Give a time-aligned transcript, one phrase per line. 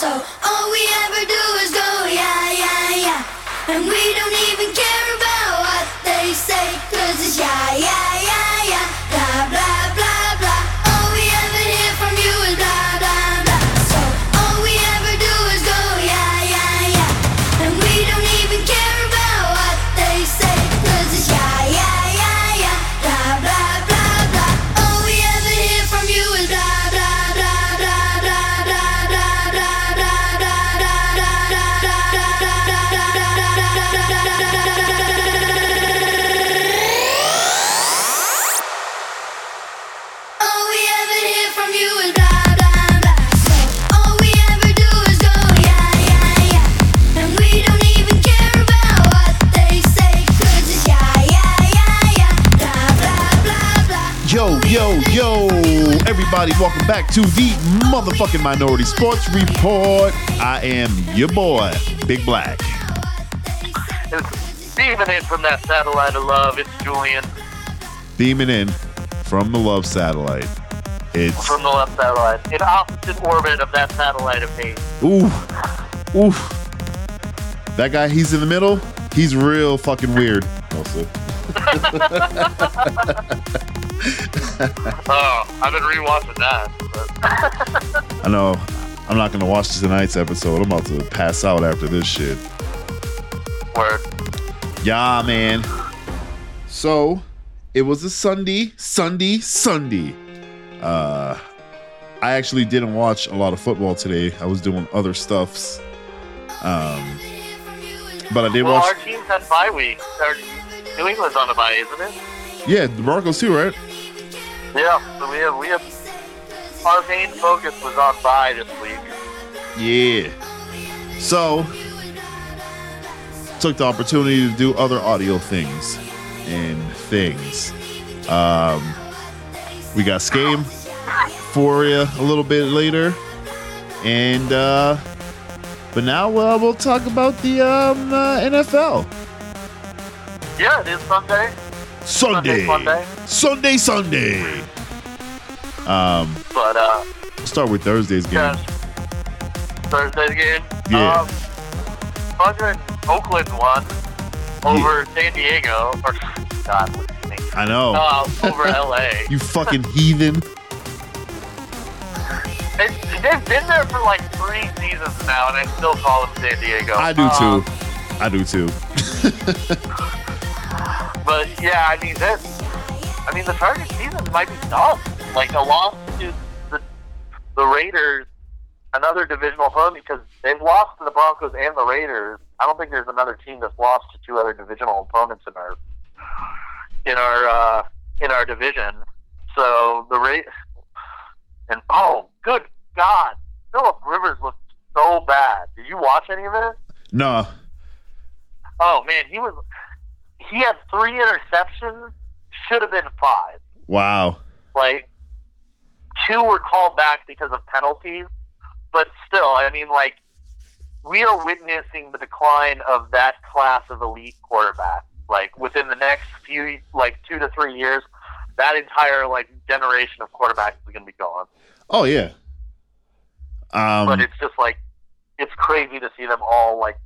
[0.00, 0.08] So
[56.40, 57.50] everybody, welcome back to the
[57.92, 60.10] motherfucking Minority Sports Report.
[60.40, 61.70] I am your boy,
[62.06, 62.58] Big Black.
[64.06, 66.58] It's beaming in from that satellite of love.
[66.58, 67.22] It's Julian
[68.16, 68.68] Beaming in
[69.24, 70.48] from the Love Satellite.
[71.12, 74.80] It's, from the love satellite, in opposite orbit of that satellite of hate.
[75.02, 75.26] ooh,
[76.18, 76.32] ooh.
[77.76, 78.80] That guy, he's in the middle,
[79.12, 80.46] he's real fucking weird.
[80.72, 81.06] Also.
[85.12, 88.20] Oh, I've been rewatching that.
[88.24, 88.54] I know,
[89.08, 90.56] I'm not gonna watch tonight's episode.
[90.56, 92.36] I'm about to pass out after this shit.
[93.76, 94.00] word.
[94.84, 95.64] Yeah, man.
[96.66, 97.22] So,
[97.74, 100.14] it was a Sunday, Sunday, Sunday.
[100.80, 101.38] Uh,
[102.22, 104.34] I actually didn't watch a lot of football today.
[104.40, 105.78] I was doing other stuffs.
[106.62, 107.18] Um,
[108.32, 108.84] but I did Well, watch.
[108.84, 110.00] our team's had bye week.
[110.22, 110.34] Our
[110.98, 112.22] New England's on a bye, isn't it?
[112.68, 113.74] Yeah, the Broncos too, right?
[114.74, 115.18] Yeah.
[115.18, 115.82] So we have we have
[116.86, 118.98] our main focus was on bye this week.
[119.78, 120.30] Yeah.
[121.18, 121.66] So,
[123.60, 125.98] took the opportunity to do other audio things
[126.46, 127.72] and things.
[128.28, 128.82] Um,
[129.94, 130.64] we got Skame
[131.52, 133.14] for you a little bit later,
[134.04, 134.96] and uh,
[135.92, 139.06] but now uh, we'll talk about the um, uh, NFL
[140.58, 141.52] Yeah, it is Sunday.
[142.10, 143.04] Sunday, Sunday.
[143.26, 144.60] Sunday, Sunday.
[145.86, 147.04] Um, But uh,
[147.44, 148.34] start with Thursday's game.
[148.34, 148.56] yeah,
[149.90, 150.62] Thursday's game.
[150.90, 151.20] Yeah.
[151.20, 151.28] Um,
[152.36, 153.84] fucking Oakland won
[154.64, 155.92] over San Diego.
[156.04, 156.12] Or
[156.64, 157.38] God, what's his name?
[157.54, 157.94] I know.
[157.96, 159.10] Uh, over LA.
[159.30, 160.42] you fucking heathen.
[162.82, 162.90] It,
[163.22, 166.94] they've been there for like three seasons now, and I still call them San Diego.
[166.96, 167.70] I do Um, too.
[168.20, 168.68] I do too.
[171.30, 172.60] But yeah, I mean this.
[172.60, 174.98] I mean the Chargers season might be done.
[175.32, 176.34] Like a loss to
[176.72, 176.80] the
[177.54, 178.26] the Raiders,
[178.94, 182.40] another divisional home because they've lost to the Broncos and the Raiders.
[182.58, 185.76] I don't think there's another team that's lost to two other divisional opponents in our
[187.06, 187.82] in our uh,
[188.20, 188.96] in our division.
[189.54, 190.46] So the rate
[191.68, 192.62] and oh, good
[192.96, 193.34] God,
[193.70, 194.58] Philip Rivers looked
[194.96, 195.68] so bad.
[195.76, 196.74] Did you watch any of it?
[197.12, 197.46] No.
[198.80, 199.54] Oh man, he was
[200.50, 202.12] he had three interceptions.
[202.68, 203.60] Should have been five.
[203.86, 204.38] Wow.
[204.74, 205.08] Like
[206.28, 208.26] two were called back because of penalties,
[208.92, 210.14] but still, I mean, like
[211.08, 215.04] we are witnessing the decline of that class of elite quarterback.
[215.28, 218.02] Like within the next few, like two to three years,
[218.56, 221.46] that entire like generation of quarterbacks is going to be gone.
[221.88, 222.30] Oh yeah.
[223.72, 224.78] Um, but it's just like
[225.38, 226.98] it's crazy to see them all like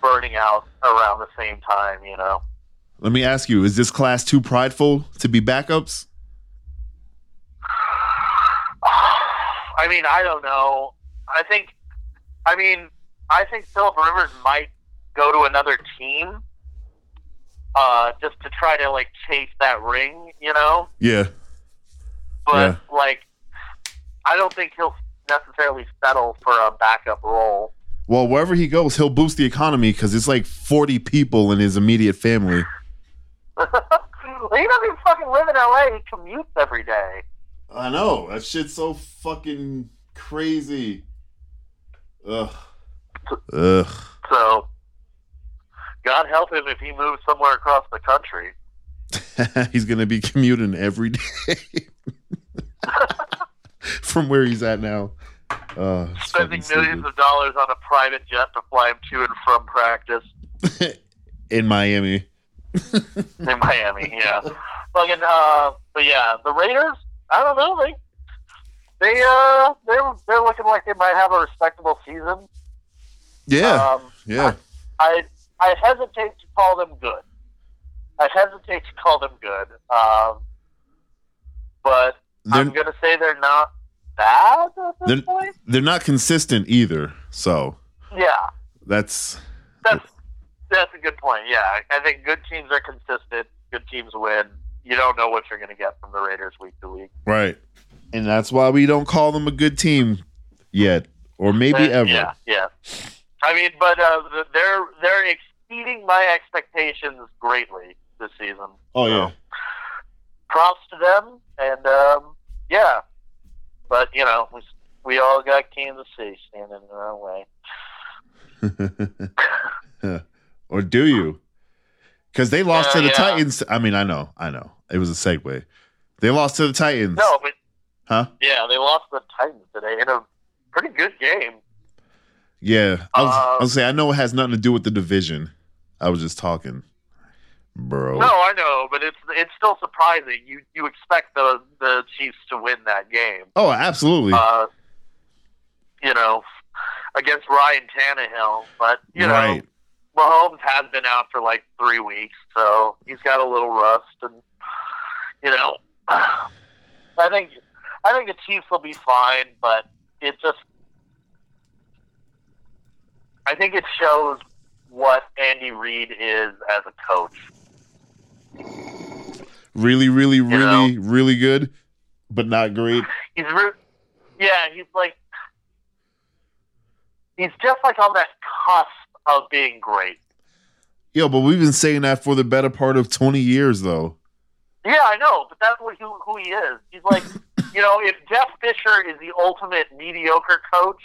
[0.00, 2.04] burning out around the same time.
[2.04, 2.42] You know.
[3.00, 6.06] Let me ask you: Is this class too prideful to be backups?
[9.78, 10.94] I mean, I don't know.
[11.28, 11.68] I think,
[12.46, 12.88] I mean,
[13.30, 14.68] I think Philip Rivers might
[15.14, 16.38] go to another team,
[17.74, 20.88] uh, just to try to like chase that ring, you know.
[20.98, 21.24] Yeah.
[22.46, 22.76] But Yeah.
[22.96, 23.20] like,
[24.24, 24.94] I don't think he'll
[25.28, 27.72] necessarily settle for a backup role.
[28.08, 31.76] Well, wherever he goes, he'll boost the economy because it's like forty people in his
[31.76, 32.64] immediate family.
[33.58, 35.96] He doesn't even fucking live in LA.
[35.96, 37.22] He commutes every day.
[37.74, 41.04] I know that shit's so fucking crazy.
[42.26, 42.54] Ugh.
[43.52, 43.86] Ugh.
[44.30, 44.68] So,
[46.04, 48.52] God help him if he moves somewhere across the country.
[49.72, 51.56] he's gonna be commuting every day
[53.78, 55.12] from where he's at now.
[55.76, 59.64] Uh, Spending millions of dollars on a private jet to fly him to and from
[59.66, 60.24] practice.
[61.50, 62.26] in Miami.
[63.38, 64.10] in Miami.
[64.12, 64.40] Yeah,
[64.92, 65.22] fucking.
[65.26, 66.96] Uh, but yeah, the Raiders.
[67.30, 67.76] I don't know.
[67.84, 67.94] They
[69.00, 72.48] they uh they're they're looking like they might have a respectable season.
[73.46, 74.54] Yeah, Um, yeah.
[74.98, 75.24] I
[75.60, 77.22] I hesitate to call them good.
[78.18, 79.68] I hesitate to call them good.
[79.94, 80.38] Um,
[81.82, 82.16] but
[82.52, 83.70] I'm They're gonna say they're not
[84.16, 85.54] bad at this They're- point.
[85.66, 87.12] they're not consistent either.
[87.30, 87.76] So
[88.16, 88.30] Yeah,
[88.86, 89.38] that's
[89.84, 90.04] that's
[90.70, 91.42] that's a good point.
[91.48, 93.46] Yeah, I- think good teams are consistent.
[93.70, 94.46] Good teams win.
[94.84, 97.10] You don't know what you're gonna get from the Raiders week to week.
[97.26, 97.56] right,
[98.12, 100.18] and that's why we don't call them a good team
[100.70, 101.06] yet,
[101.38, 102.08] or maybe Uh, ever.
[102.08, 102.66] Yeah, yeah.
[103.42, 108.68] I mean, but uh, they're they're exceeding my expectations greatly this season.
[108.94, 109.30] Oh So, yeah,
[110.48, 112.36] props to them, and um,
[112.70, 113.00] yeah.
[113.88, 114.60] But you know, we
[115.04, 117.46] we all got Kansas City standing in our way.
[120.68, 121.40] or do you?
[122.32, 123.12] Because they lost Uh, to the yeah.
[123.12, 123.62] Titans.
[123.68, 124.72] I mean, I know, I know.
[124.90, 125.64] It was a segue.
[126.20, 127.16] They lost to the Titans.
[127.18, 127.52] No, but
[128.04, 128.26] Huh?
[128.40, 130.22] yeah, they lost the Titans today in a
[130.70, 131.54] pretty good game.
[132.60, 134.84] Yeah, I was, I Uh, was saying I know it has nothing to do with
[134.84, 135.50] the division.
[136.00, 136.82] I was just talking,
[137.74, 138.18] bro.
[138.18, 140.40] No, I know, but it's it's still surprising.
[140.46, 143.44] You you expect the the Chiefs to win that game.
[143.56, 144.32] Oh, absolutely.
[144.34, 144.66] Uh,
[146.02, 146.42] you know,
[147.14, 149.64] against Ryan Tannehill, but you know, right.
[150.16, 154.34] Mahomes has been out for like three weeks, so he's got a little rust, and
[155.42, 155.76] you know,
[156.08, 157.50] I think
[158.04, 159.86] I think the Chiefs will be fine, but
[160.20, 160.58] it just
[163.46, 164.38] I think it shows
[164.90, 167.36] what Andy Reid is as a coach.
[169.74, 170.84] Really, really, know?
[170.86, 171.70] really, really good,
[172.30, 173.04] but not great.
[173.34, 173.72] He's re-
[174.40, 175.14] yeah, he's like
[177.36, 178.28] he's just like on that
[178.66, 178.88] cusp
[179.28, 180.18] of being great.
[181.14, 184.16] Yo, but we've been saying that for the better part of 20 years, though.
[184.84, 186.78] Yeah, I know, but that's what who, who he is.
[186.90, 187.22] He's like,
[187.74, 191.00] you know, if Jeff Fisher is the ultimate mediocre coach,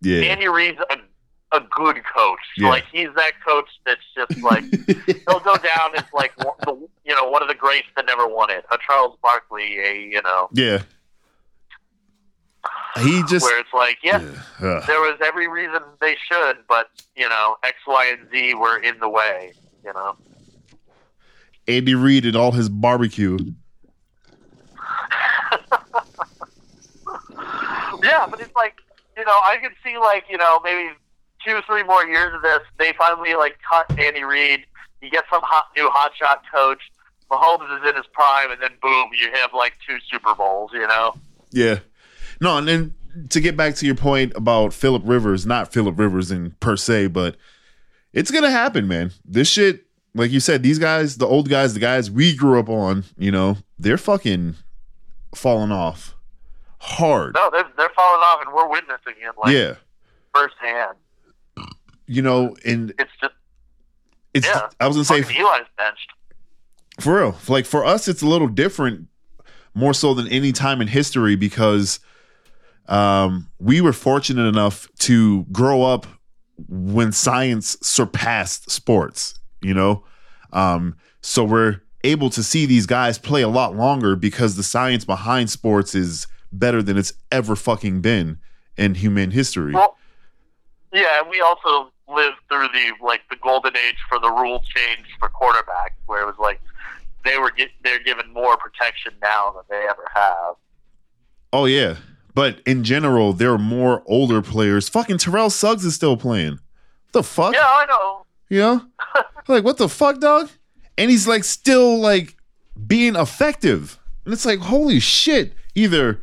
[0.00, 0.20] Yeah.
[0.22, 2.38] Andy Reid's a, a good coach.
[2.56, 2.68] Yeah.
[2.68, 7.28] Like he's that coach that's just like he'll go down as like the, you know
[7.28, 8.64] one of the greats that never won it.
[8.72, 10.82] A Charles Barkley, a you know, yeah.
[12.98, 13.44] He just.
[13.44, 14.16] where it's like, yeah.
[14.60, 14.82] Ugh.
[14.86, 18.98] there was every reason they should, but you know, X, Y, and Z were in
[18.98, 19.52] the way.
[19.84, 20.16] You know,
[21.68, 23.38] Andy Reid and all his barbecue.
[28.02, 28.74] yeah, but it's like
[29.16, 30.94] you know, I could see like you know maybe
[31.44, 32.60] two, three more years of this.
[32.78, 34.66] They finally like cut Andy Reid.
[35.00, 36.80] You get some hot new hotshot coach.
[37.30, 40.72] Mahomes is in his prime, and then boom, you have like two Super Bowls.
[40.74, 41.14] You know.
[41.52, 41.80] Yeah.
[42.40, 42.94] No, and then
[43.30, 47.08] to get back to your point about Philip Rivers, not Philip Rivers in per se,
[47.08, 47.36] but
[48.12, 49.12] it's gonna happen, man.
[49.24, 49.84] This shit,
[50.14, 53.30] like you said, these guys, the old guys, the guys we grew up on, you
[53.30, 54.56] know, they're fucking
[55.34, 56.14] falling off
[56.78, 57.34] hard.
[57.34, 59.74] No, they're they're falling off, and we're witnessing it like yeah.
[60.34, 60.96] firsthand.
[62.06, 63.34] You know, and It's just
[64.34, 64.68] it's Yeah.
[64.80, 66.12] I was gonna say fucking Eli's benched.
[67.00, 67.36] For real.
[67.48, 69.08] Like for us, it's a little different,
[69.74, 72.00] more so than any time in history because
[72.86, 76.06] um, we were fortunate enough to grow up
[76.68, 80.04] when science surpassed sports, you know?
[80.52, 85.04] Um, so we're able to see these guys play a lot longer because the science
[85.04, 88.38] behind sports is better than it's ever fucking been
[88.76, 89.74] in human history.
[89.74, 89.96] Well,
[90.92, 95.06] yeah, and we also lived through the like the golden age for the rule change
[95.18, 96.60] for quarterback, where it was like
[97.24, 100.56] they were get, they're given more protection now than they ever have.
[101.52, 101.96] Oh yeah.
[102.40, 104.88] But in general, there are more older players.
[104.88, 106.52] Fucking Terrell Suggs is still playing.
[106.52, 107.52] What the fuck?
[107.52, 108.24] Yeah, I know.
[108.48, 108.78] Yeah.
[109.48, 110.48] like what the fuck, dog?
[110.96, 112.38] And he's like still like
[112.86, 113.98] being effective.
[114.24, 115.52] And it's like, holy shit.
[115.74, 116.22] Either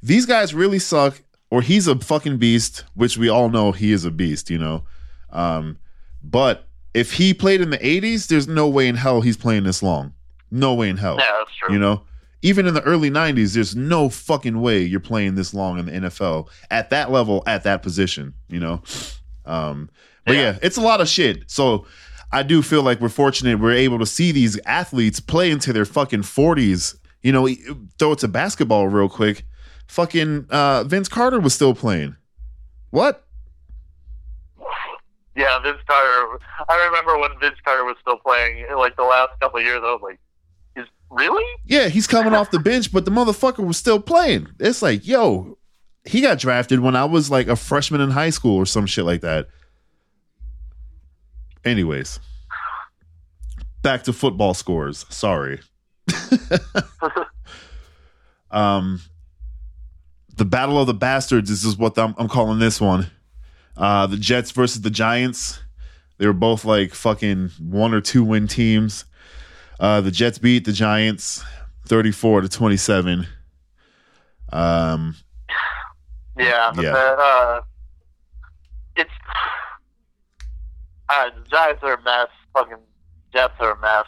[0.00, 1.20] these guys really suck
[1.50, 4.84] or he's a fucking beast, which we all know he is a beast, you know.
[5.30, 5.76] Um,
[6.22, 9.82] but if he played in the 80s, there's no way in hell he's playing this
[9.82, 10.14] long.
[10.52, 11.16] No way in hell.
[11.18, 11.74] Yeah, that's true.
[11.74, 12.04] You know,
[12.42, 15.92] even in the early 90s, there's no fucking way you're playing this long in the
[15.92, 18.82] NFL at that level, at that position, you know?
[19.46, 19.90] Um,
[20.26, 20.42] but yeah.
[20.42, 20.58] Yeah.
[20.62, 21.50] it's a lot of shit.
[21.50, 21.86] So
[22.32, 25.84] I do feel like we're fortunate we're able to see these athletes play into their
[25.84, 26.96] fucking 40s.
[27.22, 27.48] You know,
[27.98, 29.44] throw it to basketball real quick.
[29.86, 32.16] Fucking uh, Vince Carter was still playing.
[32.90, 33.24] What?
[35.36, 36.40] Yeah, Vince Carter.
[36.68, 38.66] I remember when Vince Carter was still playing.
[38.76, 40.18] Like the last couple of years, I was like,
[40.76, 44.48] "Is really?" Yeah, he's coming off the bench, but the motherfucker was still playing.
[44.58, 45.58] It's like, yo,
[46.04, 49.04] he got drafted when I was like a freshman in high school or some shit
[49.04, 49.48] like that.
[51.64, 52.18] Anyways,
[53.82, 55.06] back to football scores.
[55.08, 55.60] Sorry.
[58.50, 59.00] um,
[60.36, 61.50] the battle of the bastards.
[61.50, 63.10] This is what I'm, I'm calling this one.
[63.76, 65.60] Uh, the Jets versus the Giants.
[66.18, 69.04] They were both like fucking one or two win teams.
[69.82, 71.42] Uh, the Jets beat the Giants
[71.86, 73.26] 34 to 27.
[74.52, 75.16] Um,
[76.38, 76.92] Yeah, Yeah.
[76.92, 77.60] the, uh,
[78.94, 79.10] it's
[81.08, 82.28] uh, the Giants are a mess.
[82.54, 82.76] Fucking
[83.34, 84.06] Jets are a mess.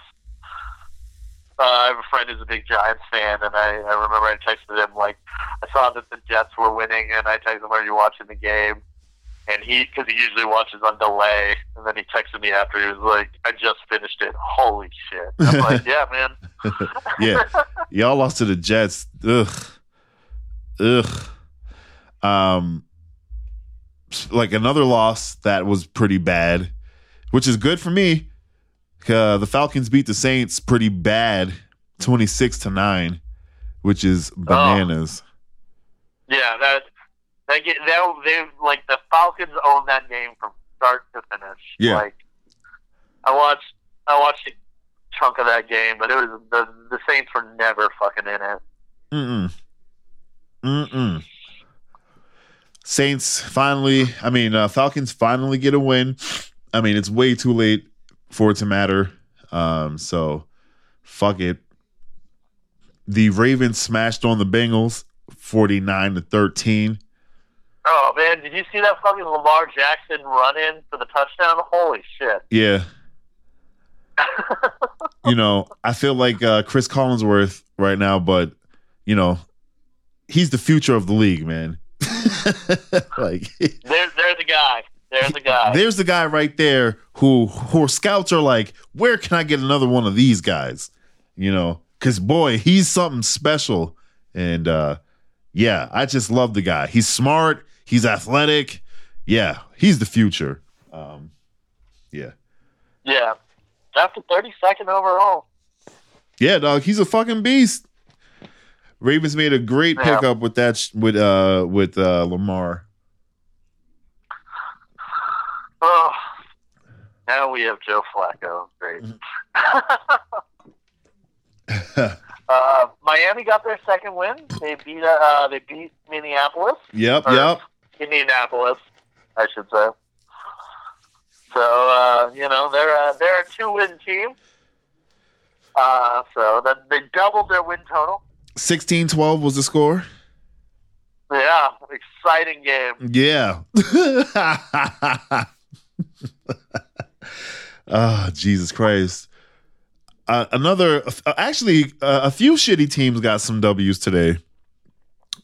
[1.59, 4.37] Uh, I have a friend who's a big Giants fan, and I, I remember I
[4.47, 5.17] texted him like
[5.65, 8.35] I saw that the Jets were winning, and I texted him, "Are you watching the
[8.37, 8.83] game?"
[9.47, 12.81] And he, because he usually watches on delay, and then he texted me after.
[12.81, 14.35] He was like, "I just finished it.
[14.39, 16.31] Holy shit!" I'm like, "Yeah, man."
[17.21, 17.43] yeah,
[17.91, 19.07] y'all lost to the Jets.
[19.23, 19.49] Ugh,
[20.81, 21.29] ugh.
[22.23, 22.85] Um,
[24.31, 26.71] like another loss that was pretty bad,
[27.31, 28.31] which is good for me.
[29.07, 31.53] Uh, the Falcons beat the Saints pretty bad,
[31.99, 33.21] twenty six to nine,
[33.83, 35.23] which is bananas.
[36.29, 36.85] Yeah, that
[37.49, 41.59] that get that they like the Falcons own that game from start to finish.
[41.79, 41.97] Yeah.
[41.97, 42.17] Like
[43.25, 43.75] I watched
[44.07, 44.53] I watched a
[45.19, 48.59] chunk of that game, but it was the the Saints were never fucking in it.
[49.13, 49.55] Mm mm.
[50.65, 51.25] Mm mm.
[52.85, 56.17] Saints finally, I mean, uh, Falcons finally get a win.
[56.73, 57.87] I mean, it's way too late
[58.31, 59.11] for it to matter.
[59.53, 60.45] Um, so
[61.03, 61.59] fuck it.
[63.07, 65.05] The Ravens smashed on the Bengals
[65.37, 66.99] 49 to 13.
[67.87, 71.63] Oh man, did you see that fucking Lamar Jackson run in for the touchdown?
[71.71, 72.43] Holy shit.
[72.51, 72.85] Yeah.
[75.27, 78.53] you know, I feel like uh, Chris Collinsworth right now, but
[79.07, 79.39] you know,
[80.29, 81.79] he's the future of the league, man.
[83.19, 84.83] like They're they're the guy.
[85.11, 85.73] They're the guy.
[85.73, 89.89] there's the guy right there who who scouts are like, where can I get another
[89.89, 90.91] one of these guys?
[91.37, 93.97] You know, because boy, he's something special.
[94.35, 94.97] And uh
[95.53, 96.87] yeah, I just love the guy.
[96.89, 98.83] He's smart, he's athletic.
[99.27, 100.63] Yeah, he's the future.
[100.93, 101.31] Um
[102.11, 102.33] yeah.
[103.05, 103.35] yeah.
[103.97, 105.47] After thirty second overall.
[106.41, 107.87] Yeah, dog, he's a fucking beast.
[109.01, 110.17] Ravens made a great Yeah.
[110.17, 112.87] pickup with that sh- with uh with uh Lamar.
[115.87, 116.11] Oh,
[117.29, 118.69] now we have Joe Flacco.
[118.81, 119.05] Great.
[122.49, 124.35] uh, Miami got their second win.
[124.61, 126.77] They beat uh, they beat Minneapolis.
[126.93, 127.61] Yep, Or yep.
[128.01, 128.79] Indianapolis,
[129.37, 129.89] I should say.
[131.53, 134.31] So uh, you know they're a, they're a two win team.
[135.77, 138.23] Uh, so that they doubled their win total.
[138.57, 140.05] 16-12 was the score.
[141.33, 142.95] Yeah, exciting game.
[143.13, 143.63] Yeah.
[147.89, 149.29] oh, Jesus Christ.
[150.29, 154.39] Uh, another, uh, actually, uh, a few shitty teams got some W's today.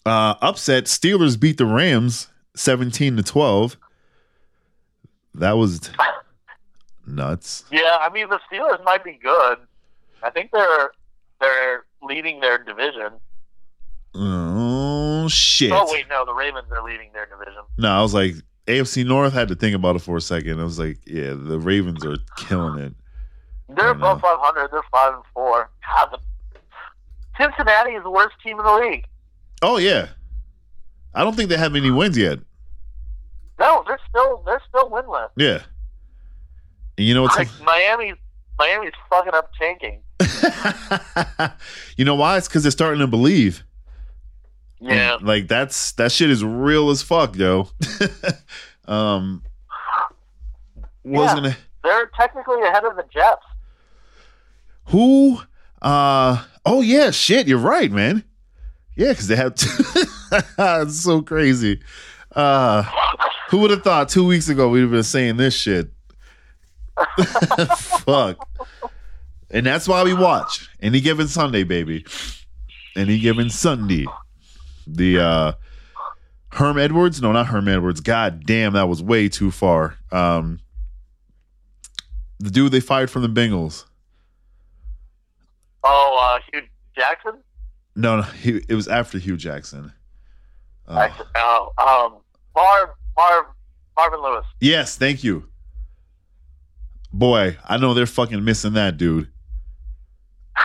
[0.07, 2.29] Uh, upset Steelers beat the Rams
[2.61, 3.77] 17 to 12.
[5.35, 5.91] That was
[7.07, 7.65] nuts.
[7.71, 9.59] Yeah, I mean the Steelers might be good.
[10.23, 10.91] I think they're
[11.41, 13.13] they're leading their division.
[14.15, 15.73] Oh, shit.
[15.73, 17.63] Oh wait, no, the Ravens are leading their division.
[17.79, 18.35] No, I was like,
[18.67, 20.61] AFC North had to think about it for a second.
[20.61, 22.95] I was like, yeah, the Ravens are killing it.
[23.69, 24.69] They're above 500.
[24.73, 25.71] They're five and four.
[25.87, 26.19] God, the,
[27.41, 29.07] Cincinnati is the worst team in the league.
[29.63, 30.09] Oh, yeah.
[31.15, 32.41] I don't think they have any wins yet.
[33.61, 35.29] No, they're still they're still winless.
[35.37, 35.61] Yeah.
[36.99, 38.17] And you know what's Like Miami's
[38.59, 40.01] Miami's fucking up tanking.
[41.97, 42.37] you know why?
[42.39, 43.63] It's because they're starting to believe.
[44.81, 47.69] Yeah, And, like that's that shit is real as fuck, yo.
[48.89, 49.43] um
[51.05, 51.35] was Yeah.
[51.35, 53.43] gonna they're technically ahead of the Jets.
[54.87, 55.41] who
[55.83, 58.25] uh oh yeah, shit, you're right, man.
[58.97, 59.53] Yeah, because they have
[60.69, 61.81] it's so crazy.
[62.35, 62.85] Uh
[63.51, 65.91] who would have thought two weeks ago we'd have been saying this shit?
[67.77, 68.49] Fuck.
[69.51, 70.69] And that's why we watch.
[70.81, 72.05] Any given Sunday, baby.
[72.97, 74.07] Any given Sunday.
[74.87, 75.53] The uh
[76.53, 77.23] Herm Edwards?
[77.23, 78.01] No, not Herm Edwards.
[78.01, 79.97] God damn, that was way too far.
[80.13, 80.61] Um
[82.39, 83.85] the dude they fired from the Bengals.
[85.85, 86.63] Oh, uh, Hue
[86.97, 87.43] Jackson.
[87.97, 89.93] No, no, he, it was after Hue Jackson.
[90.89, 92.21] Uh, I, oh, um,
[92.55, 92.91] Marv,
[93.21, 93.47] Marv,
[93.97, 94.47] Marvin Lewis.
[94.61, 95.47] yes, thank you.
[97.13, 99.29] Boy, I know they're fucking missing that dude.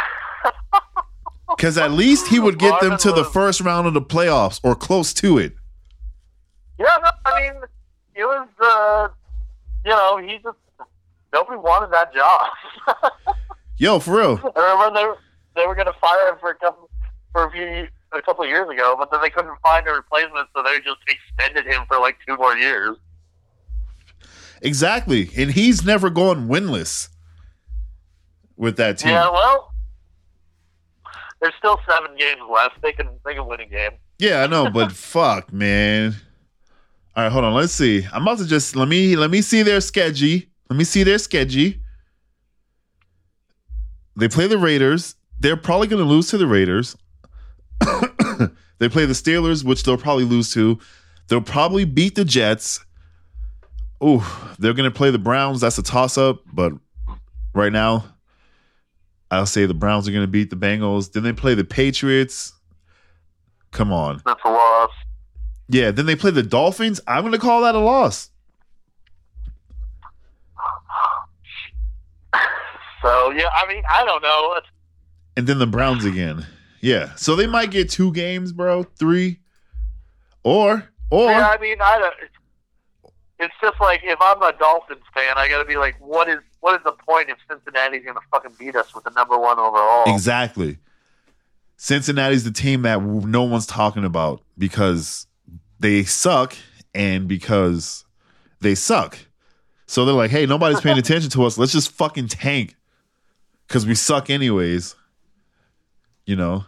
[1.47, 4.75] Because at least he would get them to the first round of the playoffs or
[4.75, 5.53] close to it.
[6.77, 7.61] Yeah, no, I mean,
[8.13, 9.07] it was, uh,
[9.85, 10.57] you know, he just
[11.31, 12.51] nobody wanted that job.
[13.77, 14.39] Yo, for real.
[14.55, 15.17] I remember they were,
[15.55, 16.89] they were going to fire him for a couple
[17.31, 20.47] for a few a couple of years ago, but then they couldn't find a replacement,
[20.55, 22.97] so they just extended him for like two more years.
[24.61, 25.29] Exactly.
[25.37, 27.09] And he's never gone winless
[28.55, 29.11] with that team.
[29.11, 29.73] Yeah, well,
[31.41, 32.81] there's still seven games left.
[32.81, 33.91] They can they can win a game.
[34.17, 36.15] Yeah, I know, but fuck, man.
[37.15, 37.53] All right, hold on.
[37.53, 38.05] Let's see.
[38.11, 40.41] I'm about to just let me let me see their schedule.
[40.69, 41.73] Let me see their schedule.
[44.15, 45.15] They play the Raiders.
[45.39, 46.95] They're probably going to lose to the Raiders.
[48.79, 50.79] they play the Steelers, which they'll probably lose to.
[51.27, 52.83] They'll probably beat the Jets.
[54.01, 55.61] Oh, they're going to play the Browns.
[55.61, 56.73] That's a toss up, but
[57.53, 58.05] right now,
[59.31, 61.11] I'll say the Browns are going to beat the Bengals.
[61.11, 62.53] Then they play the Patriots.
[63.71, 64.21] Come on.
[64.25, 64.91] That's a loss.
[65.67, 67.01] Yeah, then they play the Dolphins.
[67.07, 68.29] I'm going to call that a loss.
[73.01, 74.59] So yeah, I mean, I don't know.
[75.37, 76.43] And then the Browns again.
[76.85, 77.15] Yeah.
[77.15, 78.83] So they might get two games, bro.
[78.83, 79.39] Three.
[80.43, 82.13] Or or yeah, I mean, I don't.
[83.39, 86.37] It's just like if I'm a Dolphins fan, I got to be like, what is
[86.59, 89.57] what is the point if Cincinnati's going to fucking beat us with the number one
[89.57, 90.03] overall?
[90.13, 90.77] Exactly.
[91.75, 95.25] Cincinnati's the team that no one's talking about because
[95.79, 96.55] they suck
[96.93, 98.05] and because
[98.61, 99.17] they suck.
[99.87, 101.57] So they're like, hey, nobody's paying attention to us.
[101.57, 102.75] Let's just fucking tank
[103.67, 104.95] because we suck anyways.
[106.27, 106.65] You know?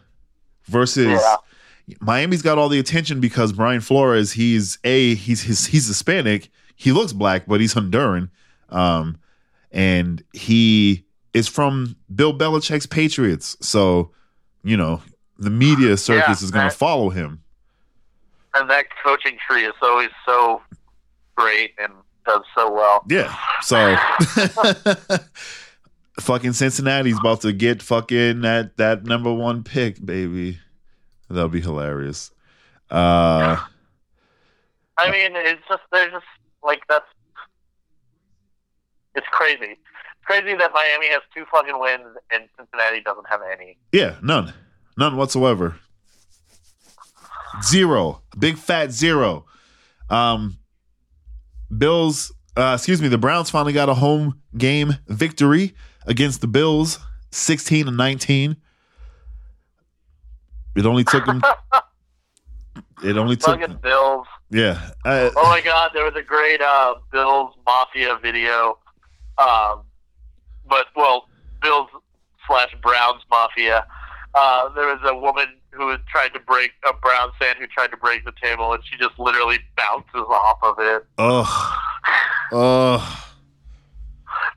[0.67, 1.36] Versus Yeah.
[2.01, 6.50] Miami's got all the attention because Brian Flores, he's a he's he's, he's Hispanic.
[6.75, 8.29] He looks black, but he's Honduran.
[8.69, 9.17] Um,
[9.71, 13.55] and he is from Bill Belichick's Patriots.
[13.62, 14.12] So,
[14.63, 15.01] you know,
[15.38, 17.41] the media circus Yeah, is going to follow him.
[18.55, 20.62] And that coaching tree is always so
[21.36, 21.93] great and
[22.25, 23.03] does so well.
[23.09, 23.33] Yeah.
[23.62, 23.95] So,
[26.19, 30.59] fucking Cincinnati's about to get fucking that that number one pick, baby.
[31.29, 32.31] That'll be hilarious.
[32.89, 33.57] Uh,
[34.97, 36.25] I mean, it's just they're just
[36.63, 37.05] like that's.
[39.15, 39.71] It's crazy.
[39.71, 43.77] It's crazy that Miami has two fucking wins and Cincinnati doesn't have any.
[43.91, 44.53] yeah, none,
[44.97, 45.80] none whatsoever.
[47.63, 49.45] Zero, big fat zero.
[50.10, 50.58] Um,
[51.75, 55.73] Bills, uh, excuse me, the Browns finally got a home game victory
[56.08, 57.00] against the Bills,
[57.32, 58.58] sixteen and nineteen.
[60.76, 61.41] It only took them.
[63.04, 63.60] It only took.
[63.60, 64.26] Fucking Bills.
[64.50, 64.89] Yeah.
[65.06, 68.80] Uh, Oh my god, there was a great uh, Bills Mafia video.
[69.38, 69.84] Um,
[70.67, 71.28] but well,
[71.62, 71.89] Bills
[72.48, 73.86] slash Browns Mafia.
[74.34, 77.98] Uh, there was a woman who trying to break a Browns fan who tried to
[77.98, 81.06] break the table, and she just literally bounces off of it.
[81.20, 81.78] ugh.
[82.52, 83.17] Ugh.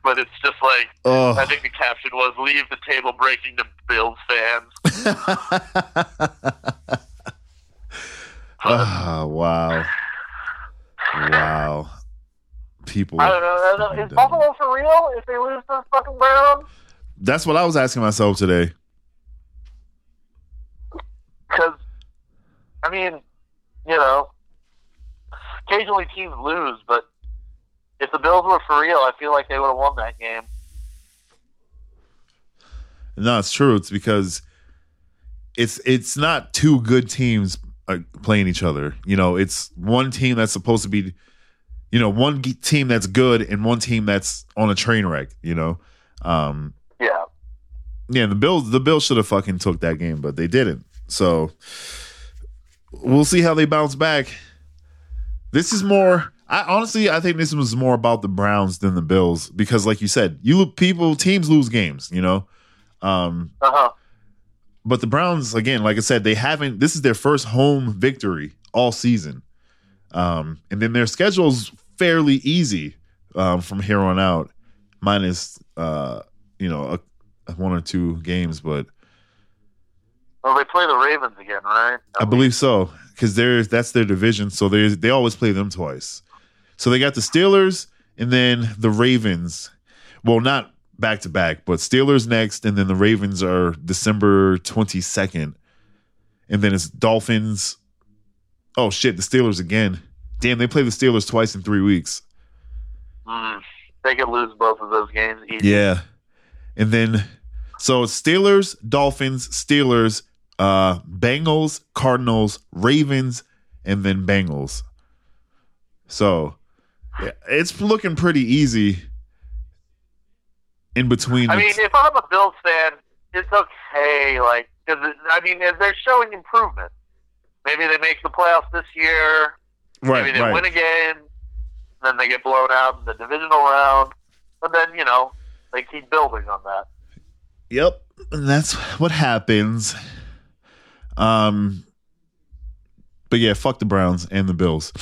[0.03, 1.37] But it's just like Ugh.
[1.39, 4.73] I think the caption was "Leave the table breaking to Bills fans."
[8.63, 9.85] Ah, wow.
[11.15, 11.91] Wow.
[12.87, 13.21] People.
[13.21, 13.47] I don't know.
[13.49, 14.05] I don't know.
[14.05, 15.11] Is Buffalo for real?
[15.17, 16.65] If they lose the fucking Browns?
[17.19, 18.73] That's what I was asking myself today.
[21.49, 21.75] Because,
[22.83, 23.21] I mean,
[23.87, 24.31] you know,
[25.67, 27.10] occasionally teams lose, but
[28.01, 30.43] if the Bills were for real, I feel like they would have won that game.
[33.17, 33.77] No, it's true.
[33.77, 34.43] It's because
[35.57, 37.59] it's it's not two good teams
[38.23, 38.95] playing each other.
[39.05, 41.13] You know, it's one team that's supposed to be,
[41.91, 45.29] you know, one team that's good and one team that's on a train wreck.
[45.43, 45.79] You know,
[46.23, 47.25] um, Yeah.
[48.09, 48.27] yeah.
[48.27, 50.87] The Bills, the Bills should have fucking took that game, but they didn't.
[51.09, 51.51] So
[52.93, 54.29] we'll see how they bounce back.
[55.53, 56.33] This is more.
[56.51, 60.01] I honestly, I think this was more about the Browns than the Bills because, like
[60.01, 62.11] you said, you people teams lose games.
[62.13, 62.47] You know.
[63.03, 63.91] Um, Uh huh.
[64.85, 66.81] but the Browns, again, like I said, they haven't.
[66.81, 69.43] This is their first home victory all season,
[70.13, 72.97] um, and then their schedule's fairly easy
[73.37, 74.51] um, from here on out,
[75.01, 76.23] minus uh,
[76.59, 76.99] you know
[77.47, 78.61] a, one or two games.
[78.61, 78.87] But
[80.43, 81.99] Well, they play the Ravens again, right?
[82.19, 86.23] I believe so because they're that's their division, so they they always play them twice.
[86.81, 89.71] So they got the Steelers and then the Ravens.
[90.25, 95.03] Well, not back to back, but Steelers next, and then the Ravens are December twenty
[95.03, 95.57] second,
[96.49, 97.77] and then it's Dolphins.
[98.79, 100.01] Oh shit, the Steelers again.
[100.41, 102.23] Damn, they play the Steelers twice in three weeks.
[103.27, 103.61] Mm,
[104.03, 105.43] they could lose both of those games.
[105.51, 105.69] Easy.
[105.69, 106.01] Yeah,
[106.79, 107.25] and then
[107.79, 110.23] so Steelers, Dolphins, Steelers,
[110.59, 113.43] uh, Bengals, Cardinals, Ravens,
[113.85, 114.83] and then Bengals.
[116.09, 116.55] So
[117.49, 118.99] it's looking pretty easy
[120.97, 121.51] in between.
[121.51, 122.93] I mean, if I'm a Bills fan,
[123.35, 124.41] it's okay.
[124.41, 126.93] Like because I mean they're showing improvement.
[127.65, 129.55] Maybe they make the playoffs this year.
[130.03, 130.55] Right, Maybe they right.
[130.55, 131.27] win game,
[132.03, 134.13] Then they get blown out in the divisional round.
[134.61, 135.33] But then you know
[135.73, 136.85] they keep building on that.
[137.71, 138.03] Yep,
[138.33, 139.95] and that's what happens.
[141.17, 141.85] Um,
[143.29, 144.93] but yeah, fuck the Browns and the Bills.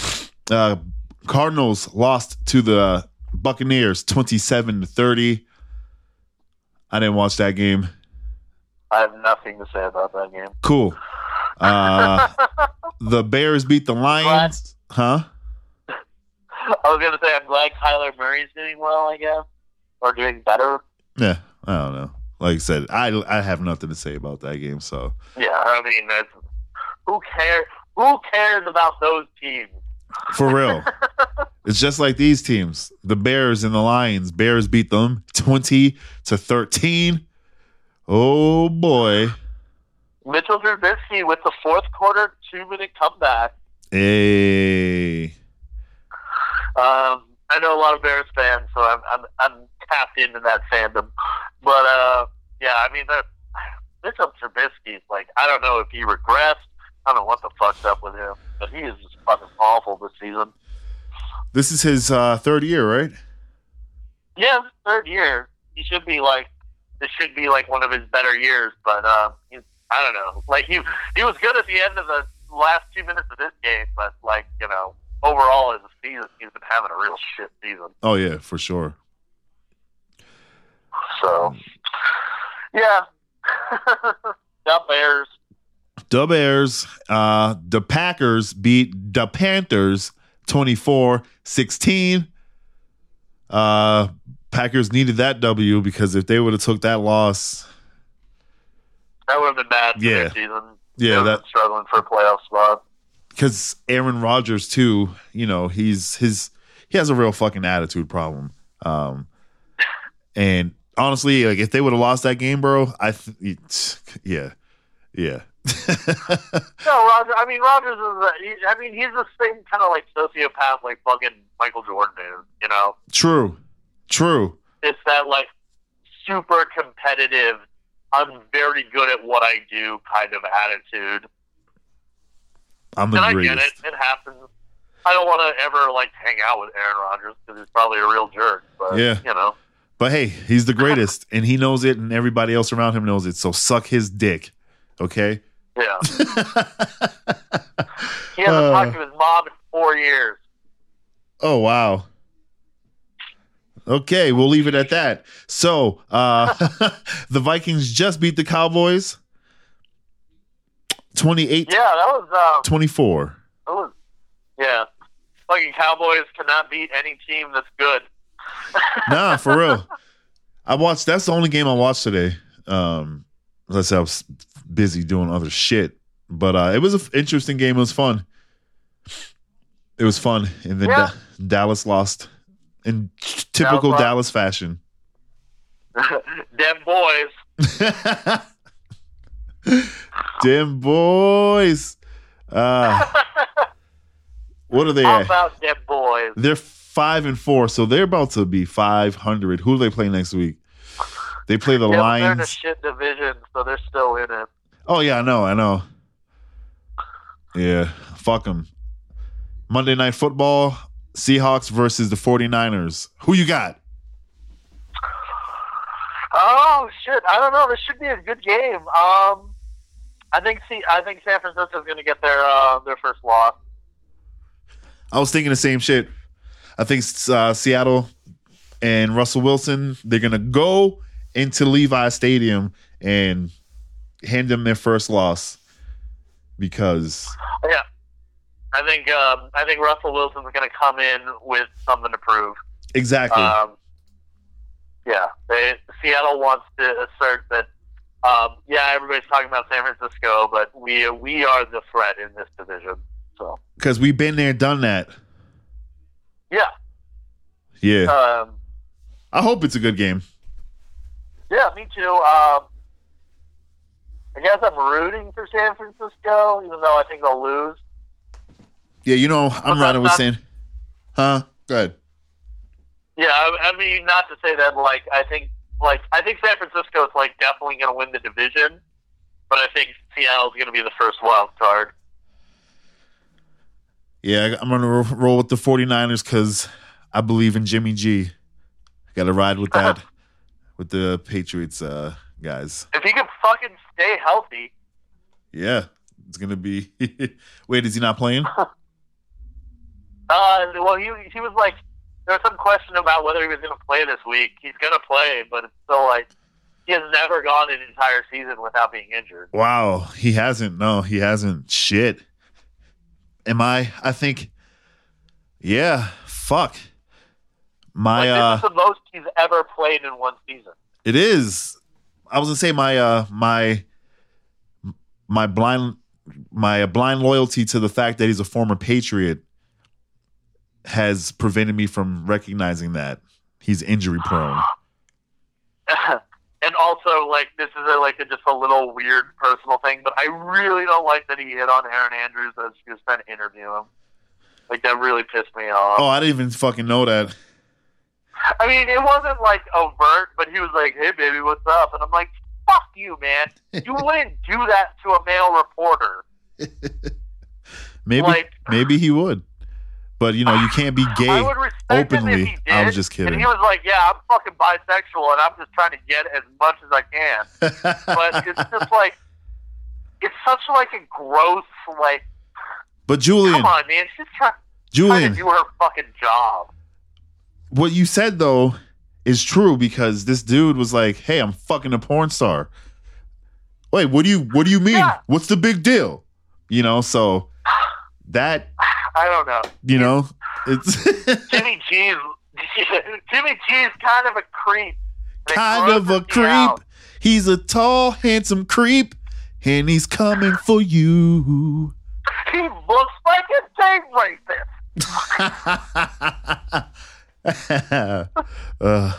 [0.50, 0.76] Uh,
[1.28, 5.46] Cardinals lost to the Buccaneers twenty-seven to thirty.
[6.90, 7.88] I didn't watch that game.
[8.90, 10.48] I have nothing to say about that game.
[10.62, 10.96] Cool.
[11.60, 12.28] Uh,
[13.00, 14.74] the Bears beat the Lions.
[14.90, 15.24] Huh?
[15.88, 15.94] I
[16.84, 19.08] was gonna say I'm glad Kyler Murray's doing well.
[19.08, 19.44] I guess
[20.00, 20.80] or doing better.
[21.18, 22.10] Yeah, I don't know.
[22.40, 24.80] Like I said, I I have nothing to say about that game.
[24.80, 26.28] So Yeah, I mean that's
[27.06, 27.66] who cares.
[27.96, 29.70] Who cares about those teams?
[30.34, 30.82] For real.
[31.66, 32.92] it's just like these teams.
[33.04, 34.32] The Bears and the Lions.
[34.32, 37.26] Bears beat them 20 to 13.
[38.06, 39.28] Oh boy.
[40.24, 43.54] Mitchell Trubisky with the fourth quarter two minute comeback.
[43.90, 45.24] Hey.
[46.76, 49.52] Um, I know a lot of Bears fans, so I'm I'm, I'm
[49.90, 51.08] tapped into that fandom.
[51.62, 52.26] But uh,
[52.60, 53.06] yeah, I mean,
[54.04, 56.54] Mitchell Trubisky's like I don't know if he regressed.
[57.06, 59.96] I don't know what the fuck's up with him, but he is just fucking awful
[59.96, 60.52] this season.
[61.52, 63.10] This is his uh, third year, right?
[64.36, 66.48] Yeah, third year, he should be like
[67.00, 70.42] this should be like one of his better years, but uh, he's, I don't know.
[70.48, 70.80] Like he
[71.16, 74.14] he was good at the end of the last two minutes of this game, but
[74.22, 77.88] like you know, overall as a season, he's been having a real shit season.
[78.02, 78.94] Oh yeah, for sure.
[81.22, 81.54] So,
[82.74, 83.00] yeah.
[84.66, 85.28] the Bears.
[86.10, 90.12] The Bears, uh, the Packers beat the Panthers
[90.46, 92.26] 24-16.
[93.50, 94.08] Uh,
[94.50, 97.66] Packers needed that W because if they would have took that loss,
[99.26, 100.28] That would have been bad Yeah.
[100.30, 100.62] season.
[100.96, 102.82] Yeah, that- struggling for a playoff spot.
[103.28, 106.50] because Aaron Rodgers too, you know, he's his
[106.88, 108.52] he has a real fucking attitude problem.
[108.84, 109.28] Um,
[110.34, 113.58] and honestly, like if they would have lost that game, bro, I th-
[114.24, 114.54] yeah,
[115.14, 115.42] yeah,
[116.86, 117.32] No, Roger.
[117.36, 118.00] I mean, Rodgers is.
[118.00, 122.44] A, I mean, he's the same kind of like sociopath, like fucking Michael Jordan is.
[122.62, 123.56] You know, true,
[124.08, 124.56] true.
[124.82, 125.46] it's that like
[126.26, 127.56] super competitive.
[128.12, 131.28] I'm very good at what I do kind of attitude.
[132.96, 133.72] I'm the and I get it.
[133.84, 134.36] It happens.
[135.04, 138.06] I don't want to ever like hang out with Aaron Rodgers because he's probably a
[138.06, 138.64] real jerk.
[138.78, 139.18] But Yeah.
[139.24, 139.54] you know,
[139.98, 143.26] But hey, he's the greatest, and he knows it, and everybody else around him knows
[143.26, 143.36] it.
[143.36, 144.52] So suck his dick,
[145.00, 145.40] okay?
[145.78, 145.98] Yeah.
[148.36, 148.70] he hasn't Uh.
[148.72, 150.36] talked to his mom in four years.
[151.40, 152.04] Oh wow.
[153.86, 155.24] Okay, we'll leave it at that.
[155.46, 156.52] So, uh
[157.30, 159.16] the Vikings just beat the Cowboys
[161.16, 162.28] 28 Yeah, that was.
[162.56, 163.36] Um, 24.
[163.66, 163.92] that was.
[164.58, 164.84] Yeah,
[165.46, 168.02] fucking Cowboys cannot beat any team that's good.
[169.10, 169.86] Nah, for real.
[170.66, 172.36] I watched that's the only game I watched today.
[172.66, 173.24] Um
[173.68, 174.24] let's say I was
[174.72, 175.96] busy doing other shit.
[176.30, 177.76] But uh it was an interesting game.
[177.76, 178.26] It was fun.
[179.98, 180.48] It was fun.
[180.64, 181.10] And then Yeah.
[181.38, 182.28] Da- Dallas lost
[182.84, 183.10] in
[183.52, 184.80] typical Dallas Dallas fashion.
[186.52, 187.30] Them boys.
[190.42, 191.96] Damn boys.
[192.50, 193.04] Uh,
[194.68, 195.26] what are they How at?
[195.26, 196.32] about them boys?
[196.36, 199.60] They're five and four, so they're about to be five hundred.
[199.60, 200.56] Who do they play next week?
[201.48, 202.48] They play the Yeah, but they're in a Lions.
[202.50, 204.48] shit division, so they're still in it.
[204.88, 205.82] Oh yeah, I know, I know.
[207.54, 208.66] Yeah, fuck them.
[209.68, 210.78] Monday Night Football,
[211.14, 213.08] Seahawks versus the 49ers.
[213.20, 213.78] Who you got?
[216.32, 217.22] Oh shit!
[217.28, 217.68] I don't know.
[217.68, 218.76] This should be a good game.
[218.76, 219.54] Um,
[220.32, 223.54] I think see, I think San Francisco's going to get their uh, their first loss.
[225.12, 226.08] I was thinking the same shit.
[226.78, 228.08] I think uh, Seattle
[228.80, 231.00] and Russell Wilson, they're gonna go
[231.34, 233.50] into Levi Stadium and
[234.24, 235.58] hand them their first loss
[236.58, 237.28] because
[237.64, 237.82] Yeah,
[238.74, 242.54] I think um, I think Russell Wilson's going to come in with something to prove.
[242.94, 243.42] exactly.
[243.42, 243.72] Um,
[245.06, 247.66] yeah, they, Seattle wants to assert that.
[248.28, 252.48] Um, yeah, everybody's talking about San Francisco, but we we are the threat in this
[252.58, 252.96] division.
[253.38, 255.08] So Because we've been there, done that.
[256.50, 256.62] yeah,
[257.80, 258.04] Yeah.
[258.06, 258.54] um,
[259.32, 260.22] I hope it's a good game.
[261.50, 262.02] yeah, me too.
[262.10, 262.62] Um,
[264.36, 267.78] I guess I'm rooting for San Francisco, even though I think they'll lose.
[269.04, 270.38] Yeah, you know, I'm riding with San.
[271.14, 271.42] Huh?
[271.66, 271.94] Good.
[273.16, 276.56] Yeah, I, I mean, not to say that like I think like I think San
[276.56, 278.80] Francisco is like definitely going to win the division,
[279.48, 281.90] but I think Seattle's going to be the first wild card.
[284.22, 286.68] Yeah, I'm going to ro- roll with the 49ers because
[287.12, 288.30] I believe in Jimmy G.
[289.14, 290.02] Got to ride with that,
[290.76, 292.86] with the Patriots uh, guys.
[292.94, 294.72] If he can fucking stay healthy,
[295.52, 295.86] Yeah,
[296.28, 296.92] it's to be.
[297.68, 298.44] Wait, is he not playing?
[298.56, 298.66] uh,
[300.74, 301.74] well, he he was like
[302.26, 304.50] there was some question about whether he was to play this week.
[304.60, 306.28] He's to play, but it's still like
[306.86, 309.48] he has never gone an entire season without being injured.
[309.52, 310.78] Wow, he hasn't.
[310.78, 311.70] No, he hasn't.
[311.70, 312.20] Shit.
[313.46, 313.92] Am I?
[314.02, 314.50] I think.
[315.58, 316.08] Yeah.
[316.26, 316.76] Fuck.
[317.94, 320.72] My Like, uh, this is the most he's ever played in one season.
[321.06, 321.77] it is.
[322.30, 323.84] I was gonna say my uh my
[325.28, 325.96] my blind
[326.50, 329.40] my blind loyalty to the fact that he's a former Patriot
[330.84, 333.20] has prevented me from recognizing that
[333.60, 334.62] he's injury prone.
[336.62, 340.14] and also, like this is a, like a, just a little weird personal thing, but
[340.18, 343.32] I really don't like that he hit on Erin Andrews as he was trying to
[343.32, 343.84] interview him.
[344.70, 345.98] Like that really pissed me off.
[345.98, 347.34] Oh, I didn't even fucking know that.
[348.60, 352.02] I mean, it wasn't like overt, but he was like, "Hey, baby, what's up?" And
[352.02, 352.30] I'm like,
[352.66, 353.46] "Fuck you, man!
[353.84, 356.24] You wouldn't do that to a male reporter."
[358.06, 359.42] Maybe Like- maybe he would.
[360.18, 362.44] But you know, you can't be gay I would respect him if openly.
[362.46, 362.74] he did.
[362.74, 363.34] I was just kidding.
[363.34, 366.42] And he was like, "Yeah, I'm fucking bisexual, and I'm just trying to get as
[366.60, 367.46] much as I can."
[368.06, 369.16] But it's just like,
[370.22, 371.62] it's such like a gross,
[372.00, 372.24] like,
[373.06, 374.52] but Julian, come on, man, she's trying,
[374.92, 376.72] trying to do her fucking job.
[377.70, 378.74] What you said though
[379.24, 382.70] is true because this dude was like, "Hey, I'm fucking a porn star."
[383.92, 384.96] Wait, what do you what do you mean?
[384.96, 385.18] Yeah.
[385.26, 386.24] What's the big deal?
[386.68, 387.48] You know, so
[388.28, 388.68] that
[389.14, 389.62] I don't know.
[389.84, 390.28] you know,
[390.66, 391.04] it's
[391.50, 392.16] Jimmy G's
[393.32, 394.96] Jimmy G's kind of a creep.
[395.46, 396.76] Kind of a me out.
[396.76, 396.88] creep.
[397.20, 399.14] He's a tall, handsome creep,
[399.64, 401.94] and he's coming for you.
[402.52, 404.68] He looks like a date rapist.
[408.80, 409.12] uh,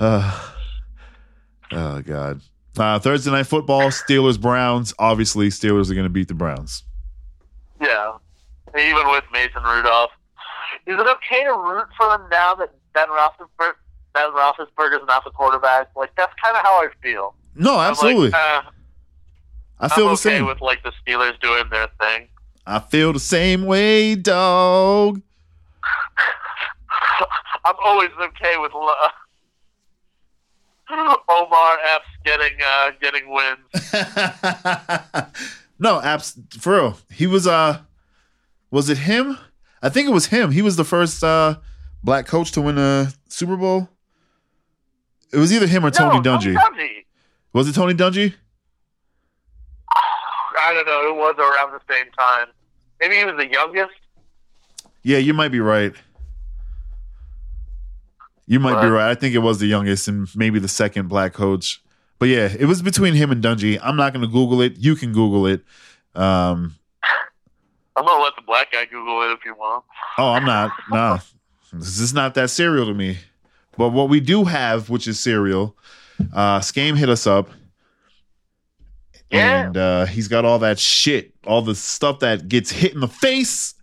[0.00, 0.50] uh,
[1.72, 2.40] oh God.
[2.76, 4.92] Uh, Thursday night football, Steelers Browns.
[4.98, 6.82] Obviously, Steelers are going to beat the Browns.
[7.80, 8.16] Yeah,
[8.76, 10.10] even with Mason Rudolph.
[10.86, 13.74] Is it okay to root for them now that Ben Roethlisberger,
[14.12, 15.88] Ben Roethlisberger's not the quarterback?
[15.96, 17.34] Like that's kind of how I feel.
[17.54, 18.30] No, absolutely.
[18.30, 18.62] Like, uh,
[19.80, 20.46] I feel I'm the okay same.
[20.46, 22.28] with like the Steelers doing their thing.
[22.66, 25.22] I feel the same way, dog.
[27.64, 29.08] I'm always okay with uh,
[31.28, 33.58] Omar F getting uh, getting wins.
[35.78, 36.98] no, abs- for real.
[37.10, 37.80] He was uh
[38.70, 39.38] was it him?
[39.82, 40.50] I think it was him.
[40.50, 41.56] He was the first uh
[42.02, 43.88] black coach to win a Super Bowl.
[45.32, 46.54] It was either him or Tony no, Dungy.
[46.54, 47.04] Dungy.
[47.52, 48.34] Was it Tony Dungy?
[49.94, 51.08] I don't know.
[51.08, 52.48] It was around the same time.
[53.00, 53.94] Maybe he was the youngest.
[55.02, 55.92] Yeah, you might be right.
[58.46, 59.10] You might be right.
[59.10, 61.82] I think it was the youngest and maybe the second black coach.
[62.18, 63.78] But yeah, it was between him and Dungy.
[63.82, 64.78] I'm not going to Google it.
[64.78, 65.62] You can Google it.
[66.14, 66.76] Um,
[67.96, 69.84] I'm gonna let the black guy Google it if you want.
[70.18, 70.72] oh, I'm not.
[70.90, 71.18] Nah,
[71.72, 73.18] this is not that serial to me.
[73.76, 75.76] But what we do have, which is serial,
[76.32, 77.50] uh, Skame hit us up.
[79.30, 79.64] Yeah.
[79.66, 83.08] And uh, he's got all that shit, all the stuff that gets hit in the
[83.08, 83.74] face,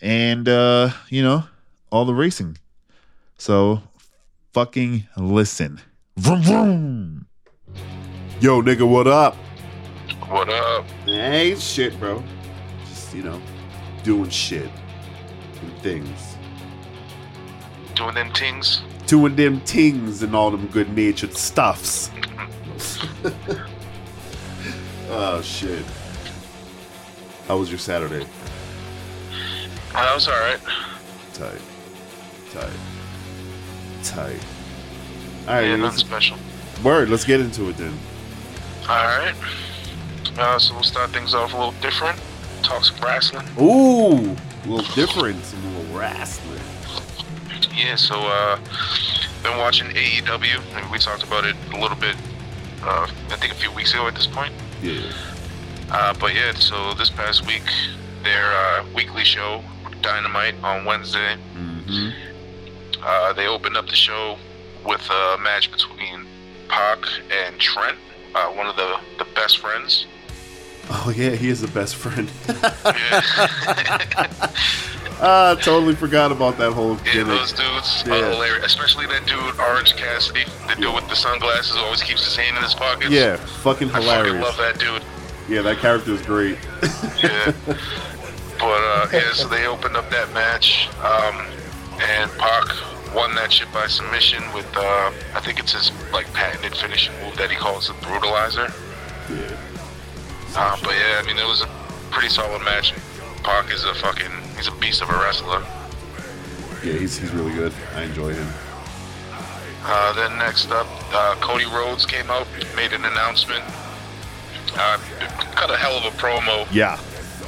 [0.00, 1.44] and uh, you know,
[1.90, 2.58] all the racing.
[3.40, 3.80] So,
[4.52, 5.80] fucking listen.
[6.16, 7.26] Vroom, vroom.
[8.40, 9.36] Yo, nigga, what up?
[10.26, 10.84] What up?
[11.04, 12.22] Hey, shit, bro.
[12.88, 13.40] Just, you know,
[14.02, 14.68] doing shit.
[15.60, 16.36] Doing things.
[17.94, 18.82] Doing them things?
[19.06, 22.10] Doing them things and all them good natured stuffs.
[25.10, 25.84] oh, shit.
[27.46, 28.26] How was your Saturday?
[29.94, 30.60] Uh, that was alright.
[31.34, 31.60] Tight.
[32.52, 32.97] Tight.
[34.04, 34.44] Tight.
[35.46, 36.36] All right, Yeah, nothing special.
[36.82, 37.08] word.
[37.08, 37.92] Let's get into it then.
[38.82, 39.34] Alright.
[40.38, 42.18] Uh, so we'll start things off a little different.
[42.62, 43.46] Talk some wrestling.
[43.60, 46.60] Ooh, a little different, some little wrestling.
[47.74, 48.58] Yeah, so uh
[49.42, 52.16] been watching AEW and we talked about it a little bit
[52.82, 54.52] uh I think a few weeks ago at this point.
[54.82, 55.00] Yeah.
[55.90, 57.62] Uh but yeah, so this past week
[58.24, 59.62] their uh, weekly show
[60.02, 61.36] Dynamite on Wednesday.
[61.56, 62.10] Mm-hmm.
[63.08, 64.36] Uh, they opened up the show
[64.84, 66.26] with a match between
[66.68, 66.98] Pac
[67.30, 67.96] and Trent,
[68.34, 70.06] uh, one of the, the best friends.
[70.90, 72.30] Oh yeah, he is the best friend.
[72.48, 74.28] I
[75.20, 77.26] Ah, totally forgot about that whole Yeah, gimmick.
[77.40, 78.14] those dudes Yeah.
[78.14, 80.44] are hilarious, especially that dude Orange Cassidy.
[80.68, 83.10] The dude with the sunglasses always keeps his hand in his pockets.
[83.10, 84.06] Yeah, fucking hilarious.
[84.08, 84.44] I fucking hilarious.
[84.44, 85.02] love that dude.
[85.48, 86.56] Yeah, that character is great.
[87.20, 87.52] Yeah.
[87.66, 91.46] but uh, yeah, so they opened up that match, um,
[92.00, 92.68] and Pac
[93.14, 97.36] won that shit by submission with uh, I think it's his like patented finishing move
[97.36, 98.68] that he calls the brutalizer.
[99.30, 99.56] Yeah.
[100.56, 101.68] Uh, but yeah, I mean it was a
[102.10, 102.92] pretty solid match.
[103.42, 105.62] Pac is a fucking he's a beast of a wrestler.
[106.84, 107.72] Yeah, he's, he's really good.
[107.96, 108.46] I enjoy him.
[109.82, 113.64] Uh, then next up, uh, Cody Rhodes came out, made an announcement.
[114.76, 114.98] Uh,
[115.54, 116.98] cut a hell of a promo Yeah.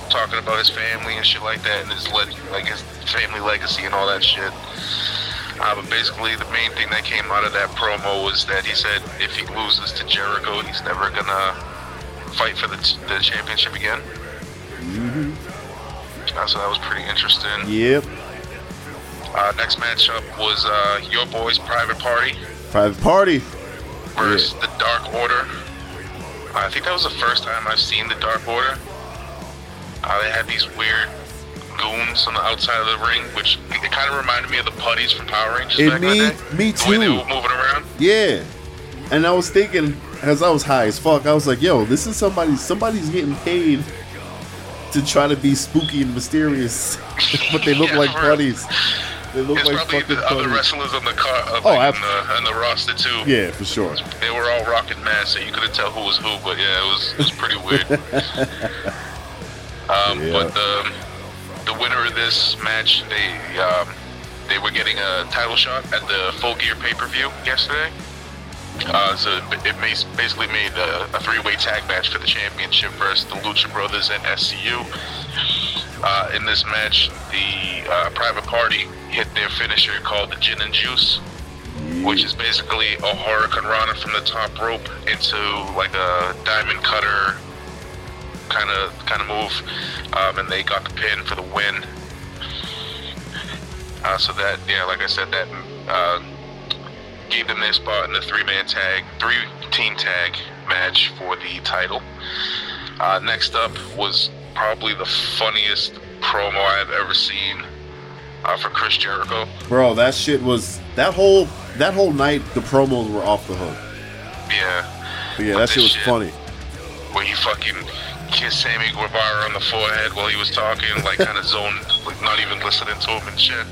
[0.09, 2.81] talking about his family and shit like that, and his le- like his
[3.13, 4.53] family legacy and all that shit.
[5.63, 8.75] Uh, but basically, the main thing that came out of that promo was that he
[8.75, 11.53] said if he loses to Jericho, he's never gonna
[12.33, 14.01] fight for the, t- the championship again.
[16.35, 17.51] Uh, so that was pretty interesting.
[17.67, 18.05] Yep.
[19.35, 22.33] Uh, next matchup was uh, your boys' Private Party
[22.71, 23.39] Private party.
[24.17, 25.47] versus the Dark Order.
[26.55, 28.79] I think that was the first time I've seen the Dark Order.
[30.03, 31.09] Uh, they had these weird
[31.81, 34.71] goons on the outside of the ring, which it kind of reminded me of the
[34.73, 36.29] putties from Power Rangers It back me- day.
[36.57, 37.17] me The way they too.
[37.17, 37.85] were moving around.
[37.99, 38.43] Yeah.
[39.11, 42.07] And I was thinking, as I was high as fuck, I was like, yo, this
[42.07, 43.83] is somebody, somebody's getting paid
[44.93, 46.97] to try to be spooky and mysterious,
[47.53, 48.65] but they look Yeah, like putties.
[49.33, 51.95] They look There's like probably fucking the other wrestlers on the car, uh, Oh, like,
[51.95, 53.23] the, in the roster too.
[53.31, 53.95] Yeah, for sure.
[54.21, 56.37] They were all rocking masks, so you couldn't tell who was who.
[56.43, 57.87] But yeah, it was it was pretty weird.
[59.89, 60.33] um, Yeah.
[60.33, 61.10] But the the
[61.81, 63.89] winner of this match, they um,
[64.49, 67.91] they were getting a title shot at the Full Gear pay per view yesterday.
[68.87, 69.77] Uh, so it
[70.17, 74.23] basically made a, a three-way tag match for the championship versus the Lucha Brothers and
[74.23, 74.87] SCU.
[76.03, 80.73] Uh, in this match, the uh, Private Party hit their finisher called the Gin and
[80.73, 81.19] Juice,
[82.03, 85.37] which is basically a Hurricanrana from the top rope into
[85.77, 87.37] like a diamond cutter
[88.51, 91.85] kind of kind of move, um, and they got the pin for the win.
[94.05, 95.49] Uh, so that yeah, like I said, that
[95.89, 96.23] uh,
[97.29, 100.37] gave them their spot in the three-man tag, three-team tag
[100.69, 102.03] match for the title.
[102.99, 107.63] Uh, next up was probably the funniest promo I've ever seen
[108.45, 109.47] uh, for Chris Jericho.
[109.69, 112.43] Bro, that shit was that whole that whole night.
[112.55, 113.77] The promos were off the hook.
[114.51, 114.97] Yeah.
[115.37, 116.31] But yeah, that shit was shit- funny.
[117.13, 117.77] where he fucking
[118.31, 122.21] kissed Sammy Guevara on the forehead while he was talking, like kind of zoned, like
[122.23, 123.67] not even listening to him and shit.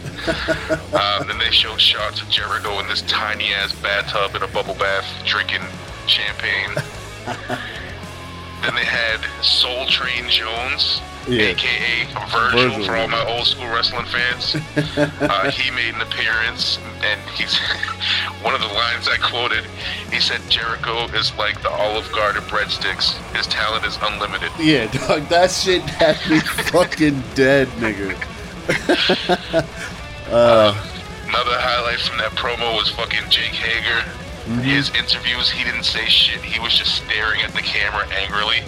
[0.95, 4.75] um, then they showed shots of Jericho in this tiny ass bathtub in a bubble
[4.75, 5.63] bath drinking
[6.07, 6.75] champagne.
[8.63, 11.53] then they had Soul Train Jones, Yeah.
[11.55, 14.57] aka Virgil, Virgil, for all my old school wrestling fans.
[15.21, 17.59] uh, he made an appearance, and he's
[18.43, 19.65] one of the lines I quoted.
[20.13, 23.15] He said, "Jericho is like the Olive Garden breadsticks.
[23.37, 26.41] His talent is unlimited." Yeah, dog, that shit had me
[26.73, 28.17] fucking dead, nigga.
[30.29, 34.05] Another highlight from that promo was fucking Jake Hager.
[34.49, 34.61] Mm-hmm.
[34.61, 36.41] His interviews, he didn't say shit.
[36.41, 38.61] He was just staring at the camera angrily,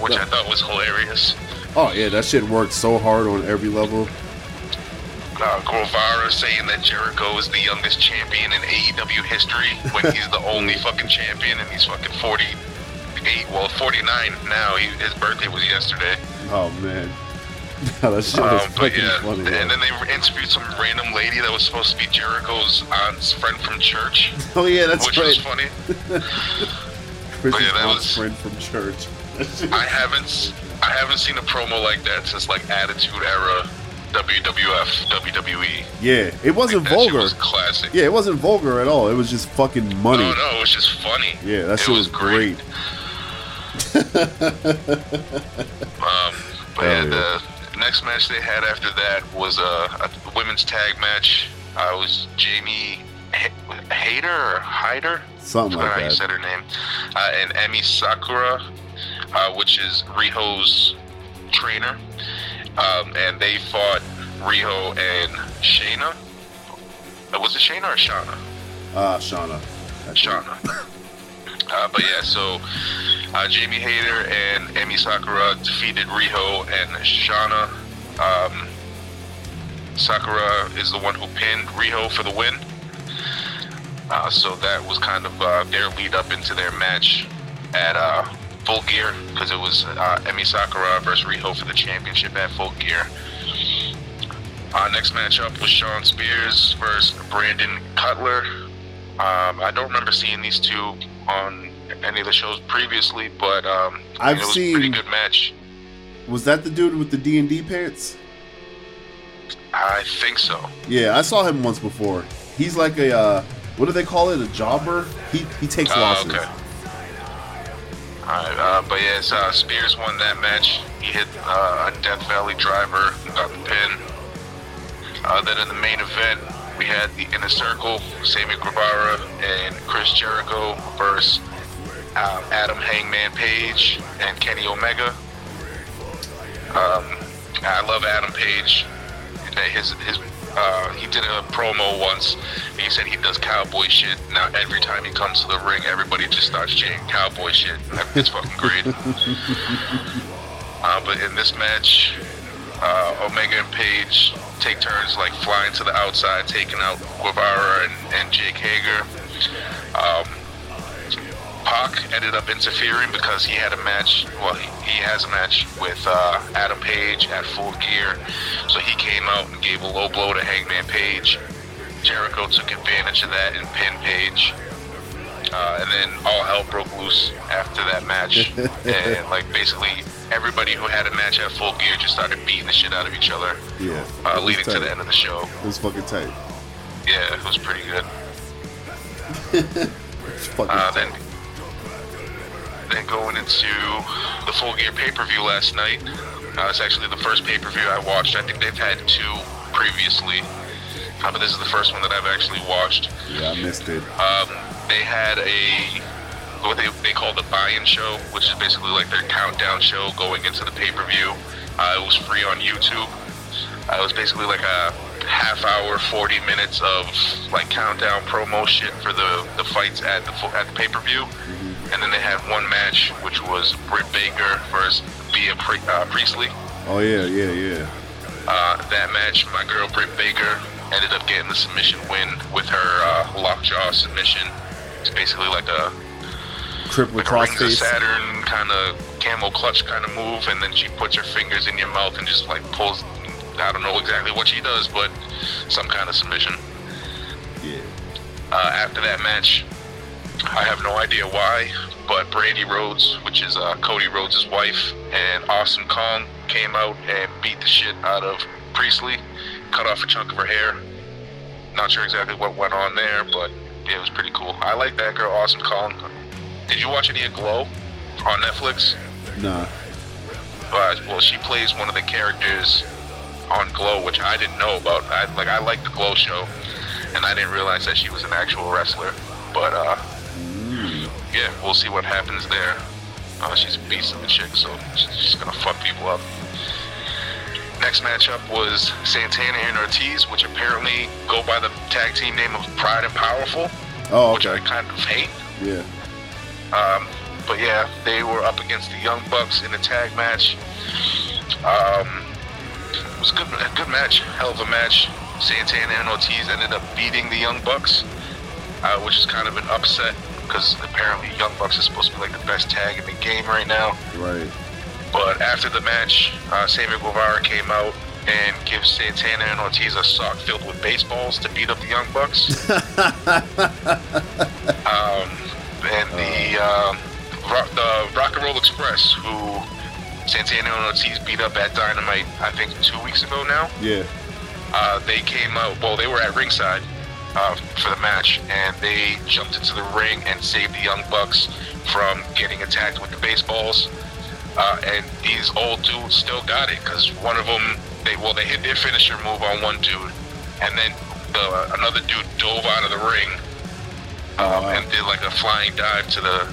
[0.00, 1.34] which I thought was hilarious.
[1.76, 4.08] Oh yeah, that shit worked so hard on every level.
[5.40, 10.40] uh, Guevara saying that Jericho is the youngest champion in AEW history when he's the
[10.48, 14.76] only fucking champion and he's fucking 48, well 49 now.
[14.76, 16.16] He, his birthday was yesterday.
[16.50, 17.10] Oh man,
[18.00, 19.40] that shit was Um, but yeah, funny.
[19.40, 23.56] and then they interviewed some random lady that was supposed to be Jericho's aunt's friend
[23.58, 25.28] from church, oh yeah, that's which right.
[25.28, 25.64] was funny.
[27.40, 29.06] Chris's yeah, that aunt's was- friend from church.
[29.72, 33.68] I haven't I haven't seen a promo like that since like Attitude Era
[34.12, 35.84] WWF WWE.
[36.00, 37.18] yeah, it wasn't shit vulgar.
[37.18, 37.90] was classic.
[37.94, 39.08] Yeah, it wasn't vulgar at all.
[39.08, 40.24] It was just fucking money.
[40.24, 41.34] No, no, it was just funny.
[41.44, 42.56] Yeah, that It shit was great.
[44.98, 46.34] Um,
[46.74, 47.42] but Hell yeah, the
[47.78, 51.48] next match they had after that was uh, a women's tag match.
[51.76, 53.00] Uh, it was Jamie
[53.34, 53.52] H-
[53.92, 56.62] Hayter or Hyder, Something like how you said her name,
[57.14, 58.60] uh, and Emi Sakura,
[59.32, 60.94] uh, which is Riho's
[61.52, 61.96] trainer,
[62.76, 64.00] um, and they fought
[64.40, 66.14] Riho and Shayna.
[67.32, 68.36] Uh, was it Shayna or Shauna?
[68.94, 69.56] Ah, Shauna.
[70.08, 70.12] I.
[70.12, 70.84] Shauna.
[71.70, 72.60] Uh, but yeah, so
[73.34, 77.68] uh, Jamie Hayter and Emi Sakura defeated Riho and Shana.
[78.18, 78.68] Um,
[79.96, 82.54] Sakura is the one who pinned Riho for the win.
[84.10, 87.26] Uh, so that was kind of uh, their lead up into their match
[87.74, 88.24] at uh,
[88.64, 92.72] Full Gear because it was uh, Emi Sakura versus Riho for the championship at Full
[92.78, 93.06] Gear.
[94.72, 98.44] Uh, next matchup was Shawn Spears versus Brandon Cutler.
[99.18, 100.94] Um, I don't remember seeing these two
[101.28, 101.70] on
[102.02, 105.54] any of the shows previously, but um, I've mean, it was a pretty good match.
[106.26, 108.16] Was that the dude with the D and D pants?
[109.72, 110.58] I think so.
[110.88, 112.24] Yeah, I saw him once before.
[112.56, 113.42] He's like a uh,
[113.76, 114.40] what do they call it?
[114.40, 115.06] A jobber?
[115.32, 116.32] He he takes Uh, losses.
[116.34, 116.44] okay.
[118.22, 120.80] Alright, uh, but yes, uh, Spears won that match.
[121.00, 123.90] He hit uh, a Death Valley driver, got the pin.
[125.24, 126.38] Uh, then in the main event,
[126.78, 131.40] we had the Inner Circle, Sammy Guevara and Chris Jericho versus
[132.14, 135.08] um, Adam Hangman Page and Kenny Omega.
[136.70, 137.04] Um,
[137.62, 138.86] I love Adam Page.
[139.72, 140.18] His his
[140.56, 142.36] uh, he did a promo once.
[142.72, 144.18] And he said he does cowboy shit.
[144.32, 147.78] Now every time he comes to the ring, everybody just starts chanting cowboy shit.
[148.14, 148.86] It's fucking great.
[150.82, 152.14] uh, but in this match,
[152.80, 158.14] uh, Omega and Page take turns like flying to the outside, taking out Guevara and,
[158.14, 159.02] and Jake Hager.
[159.94, 160.26] Um,
[161.64, 164.26] Pac ended up interfering because he had a match.
[164.40, 168.18] Well, he, he has a match with uh, Adam Page at Full Gear,
[168.68, 171.38] so he came out and gave a low blow to Hangman Page.
[172.02, 174.54] Jericho took advantage of that and pinned Page.
[175.52, 178.52] Uh, and then all hell broke loose after that match,
[178.84, 182.72] and like basically everybody who had a match at Full Gear just started beating the
[182.72, 185.48] shit out of each other, Yeah, uh, leading to the end of the show.
[185.62, 186.28] It was fucking tight.
[187.06, 188.04] Yeah, it was pretty good.
[190.54, 190.94] Fucking Uh, tight.
[190.94, 191.12] then,
[192.90, 193.66] then going into
[194.46, 196.00] the full gear pay per view last night.
[196.56, 198.36] Uh, it's actually the first pay per view I watched.
[198.36, 199.34] I think they've had two
[199.72, 200.40] previously,
[201.22, 203.10] uh, but this is the first one that I've actually watched.
[203.30, 204.02] Yeah, I missed it.
[204.18, 204.48] Um,
[204.88, 206.02] they had a
[206.62, 210.44] what they they call the buy-in show, which is basically like their countdown show going
[210.44, 211.32] into the pay per view.
[211.78, 213.08] Uh, it was free on YouTube.
[213.88, 214.92] Uh, it was basically like a
[215.24, 217.06] half hour, 40 minutes of
[217.52, 221.24] like countdown promo shit for the, the fights at the at the pay per view.
[221.92, 225.02] And then they had one match, which was Britt Baker versus
[225.32, 226.48] Bea Pri- uh, Priestley.
[226.86, 227.90] Oh yeah, yeah, yeah.
[228.46, 230.60] Uh, that match, my girl Britt Baker
[230.92, 234.48] ended up getting the submission win with her uh, lockjaw submission.
[235.00, 235.92] It's basically like a
[236.90, 237.78] Triple like a crossface.
[237.78, 241.76] Saturn kind of camel clutch kind of move, and then she puts her fingers in
[241.78, 243.04] your mouth and just like pulls.
[243.58, 245.10] I don't know exactly what she does, but
[245.68, 246.54] some kind of submission.
[247.62, 247.80] Yeah.
[248.52, 249.64] Uh, after that match,
[250.44, 251.70] I have no idea why,
[252.06, 257.30] but Brandi Rhodes, which is uh, Cody Rhodes' wife, and Awesome Kong came out and
[257.42, 258.38] beat the shit out of
[258.72, 259.16] Priestley,
[259.72, 260.76] cut off a chunk of her hair.
[261.74, 263.50] Not sure exactly what went on there, but
[263.84, 264.56] yeah, it was pretty cool.
[264.60, 265.94] I like that girl, Awesome Kong.
[266.68, 267.66] Did you watch any of Glow
[268.26, 268.94] on Netflix?
[269.42, 269.66] Nah.
[270.70, 272.84] Uh, well, she plays one of the characters
[273.50, 275.04] on Glow, which I didn't know about.
[275.04, 276.46] I like I like the Glow show,
[277.14, 279.12] and I didn't realize that she was an actual wrestler.
[279.54, 279.96] But uh,
[281.32, 282.76] yeah, we'll see what happens there.
[283.40, 286.20] Uh, she's a beast of a chick, so she's gonna fuck people up.
[287.80, 292.66] Next matchup was Santana and Ortiz, which apparently go by the tag team name of
[292.76, 293.70] Pride and Powerful,
[294.10, 294.64] Oh, which I okay.
[294.64, 295.30] kind of hate.
[295.62, 295.82] Yeah.
[296.72, 297.08] Um,
[297.46, 300.56] but yeah, they were up against the Young Bucks in a tag match.
[301.64, 302.26] Um,
[302.92, 305.08] it was a good, a good match, hell of a match.
[305.40, 308.04] Santana and Ortiz ended up beating the Young Bucks,
[308.82, 312.22] uh, which is kind of an upset because apparently Young Bucks is supposed to be
[312.22, 313.96] like the best tag in the game right now.
[314.16, 314.48] Right.
[315.12, 317.94] But after the match, uh, Sammy Guevara came out
[318.26, 322.06] and gives Santana and Ortiz a sock filled with baseballs to beat up the Young
[322.12, 322.68] Bucks.
[324.86, 325.47] um,
[325.84, 326.96] and the, um,
[327.50, 329.62] Rock, the Rock and Roll Express, who
[330.28, 333.70] Santana and Ortiz beat up at Dynamite, I think two weeks ago now.
[333.80, 334.04] Yeah.
[334.72, 336.82] Uh, they came out, well, they were at ringside
[337.34, 341.48] uh, for the match, and they jumped into the ring and saved the Young Bucks
[341.90, 343.88] from getting attacked with the baseballs.
[344.58, 348.44] Uh, and these old dudes still got it because one of them, they well, they
[348.44, 350.12] hit their finisher move on one dude,
[350.60, 350.92] and then
[351.32, 353.28] the, another dude dove out of the ring
[354.38, 354.68] um, wow.
[354.70, 356.48] and did like a flying dive to the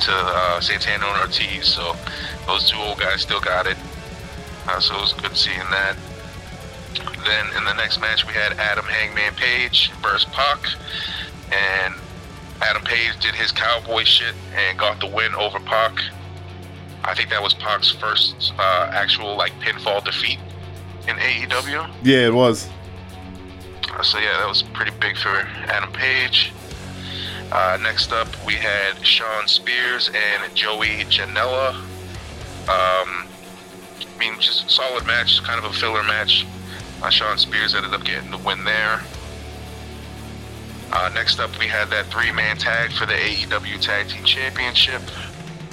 [0.00, 1.66] to uh, Santana and Ortiz.
[1.66, 1.96] So
[2.46, 3.76] those two old guys still got it.
[4.68, 5.96] Uh, so it was good seeing that.
[7.24, 10.58] Then in the next match we had Adam Hangman Page versus Pac,
[11.52, 11.94] and
[12.62, 15.98] Adam Page did his cowboy shit and got the win over Pac.
[17.04, 20.38] I think that was Pac's first uh, actual like pinfall defeat
[21.08, 21.90] in AEW.
[22.02, 22.68] Yeah, it was.
[23.92, 25.28] Uh, So yeah, that was pretty big for
[25.68, 26.52] Adam Page.
[27.52, 31.74] Uh, next up, we had Shawn Spears and Joey Janela.
[32.68, 33.28] Um,
[34.00, 36.44] I mean, just solid match, kind of a filler match.
[37.02, 39.00] Uh, Shawn Spears ended up getting the win there.
[40.92, 45.02] Uh, next up, we had that three-man tag for the AEW Tag Team Championship.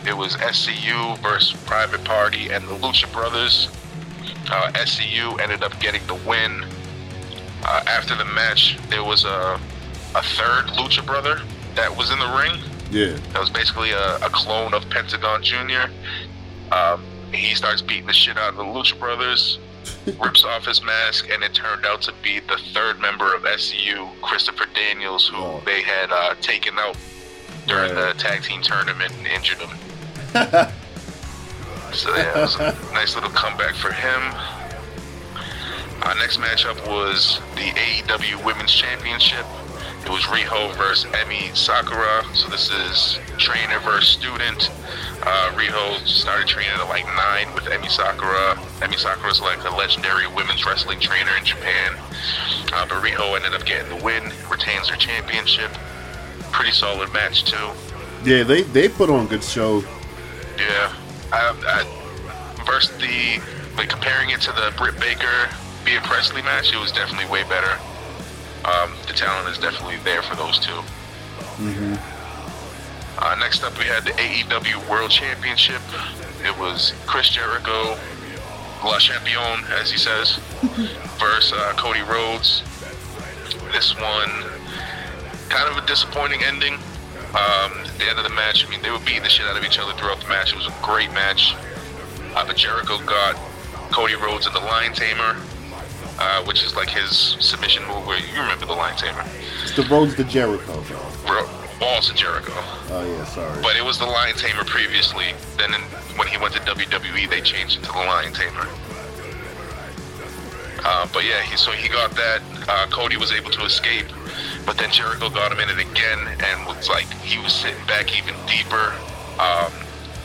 [0.05, 3.69] It was SCU versus Private Party and the Lucha Brothers.
[4.51, 6.65] Uh, SCU ended up getting the win.
[7.63, 9.59] Uh, after the match, there was a,
[10.15, 11.41] a third Lucha Brother
[11.75, 12.61] that was in the ring.
[12.91, 13.17] Yeah.
[13.33, 15.89] That was basically a, a clone of Pentagon Jr.
[16.71, 17.03] Um,
[17.33, 19.57] he starts beating the shit out of the Lucha Brothers,
[20.21, 24.09] rips off his mask, and it turned out to be the third member of SCU,
[24.21, 25.61] Christopher Daniels, who Oh.
[25.65, 26.95] they had uh, taken out
[27.67, 28.13] during Right.
[28.13, 29.69] the tag team tournament and injured him.
[31.93, 34.21] so yeah, it was a nice little comeback for him.
[36.03, 39.45] Our next matchup was the AEW Women's Championship.
[40.05, 42.23] It was Riho versus Emi Sakura.
[42.35, 44.69] So this is trainer versus student.
[45.21, 48.55] Uh, Riho started training at like nine with Emi Sakura.
[48.81, 51.95] Emi Sakura's like a legendary women's wrestling trainer in Japan.
[52.73, 55.71] Uh, but Riho ended up getting the win, retains her championship.
[56.51, 57.71] Pretty solid match too.
[58.25, 59.83] Yeah, they they put on a good show.
[60.57, 60.93] Yeah,
[61.31, 63.41] I, I, versus the
[63.77, 65.49] like comparing it to the Britt Baker
[65.85, 67.79] Bea Presley match, it was definitely way better.
[68.65, 70.71] Um, the talent is definitely there for those 2
[73.19, 75.81] Uh, next up, we had the AEW World Championship.
[76.43, 77.97] It was Chris Jericho,
[78.83, 80.37] Le Champion, as he says,
[81.19, 82.63] versus uh, Cody Rhodes.
[83.71, 84.29] This one,
[85.49, 86.73] kind of a disappointing ending.
[87.33, 89.57] Um, at the end of the match, I mean, they were beating the shit out
[89.57, 90.51] of each other throughout the match.
[90.53, 91.55] It was a great match.
[92.35, 93.35] Uh, but Jericho got
[93.91, 95.35] Cody Rhodes in the Lion Tamer,
[96.19, 98.05] uh, which is like his submission move.
[98.05, 99.23] Where you remember the Lion Tamer,
[99.63, 101.35] It's the roads to Jericho, bro.
[101.41, 101.49] Ro-
[101.79, 102.53] Balls of Jericho.
[102.55, 103.61] Oh yeah, sorry.
[103.61, 105.33] But it was the Lion Tamer previously.
[105.57, 105.81] Then in,
[106.17, 108.67] when he went to WWE, they changed it to the Lion Tamer.
[110.85, 112.41] Uh, but yeah, he, so he got that.
[112.67, 114.05] Uh, Cody was able to escape,
[114.65, 118.15] but then Jericho got him in it again, and was like he was sitting back
[118.17, 118.93] even deeper.
[119.39, 119.71] Um,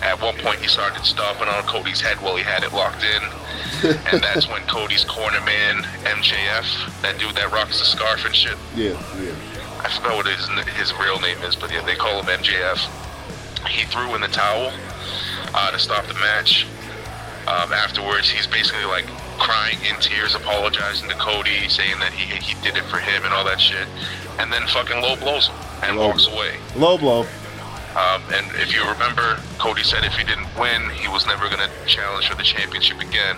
[0.03, 3.23] at one point, he started stomping on Cody's head while he had it locked in,
[4.13, 8.57] and that's when Cody's corner man MJF, that dude that rocks the scarf and shit,
[8.77, 8.91] yeah,
[9.21, 9.35] yeah.
[9.83, 12.79] I forgot what his his real name is, but yeah, they call him MJF.
[13.67, 14.73] He threw in the towel
[15.55, 16.67] uh, to stop the match.
[17.47, 19.07] Um, afterwards, he's basically like
[19.39, 23.33] crying in tears, apologizing to Cody, saying that he he did it for him and
[23.33, 23.87] all that shit,
[24.39, 26.37] and then fucking low blows him and Low walks blow.
[26.37, 26.57] away.
[26.77, 27.27] Low blow.
[27.97, 31.69] Um, and if you remember, Cody said if he didn't win, he was never going
[31.69, 33.37] to challenge for the championship again.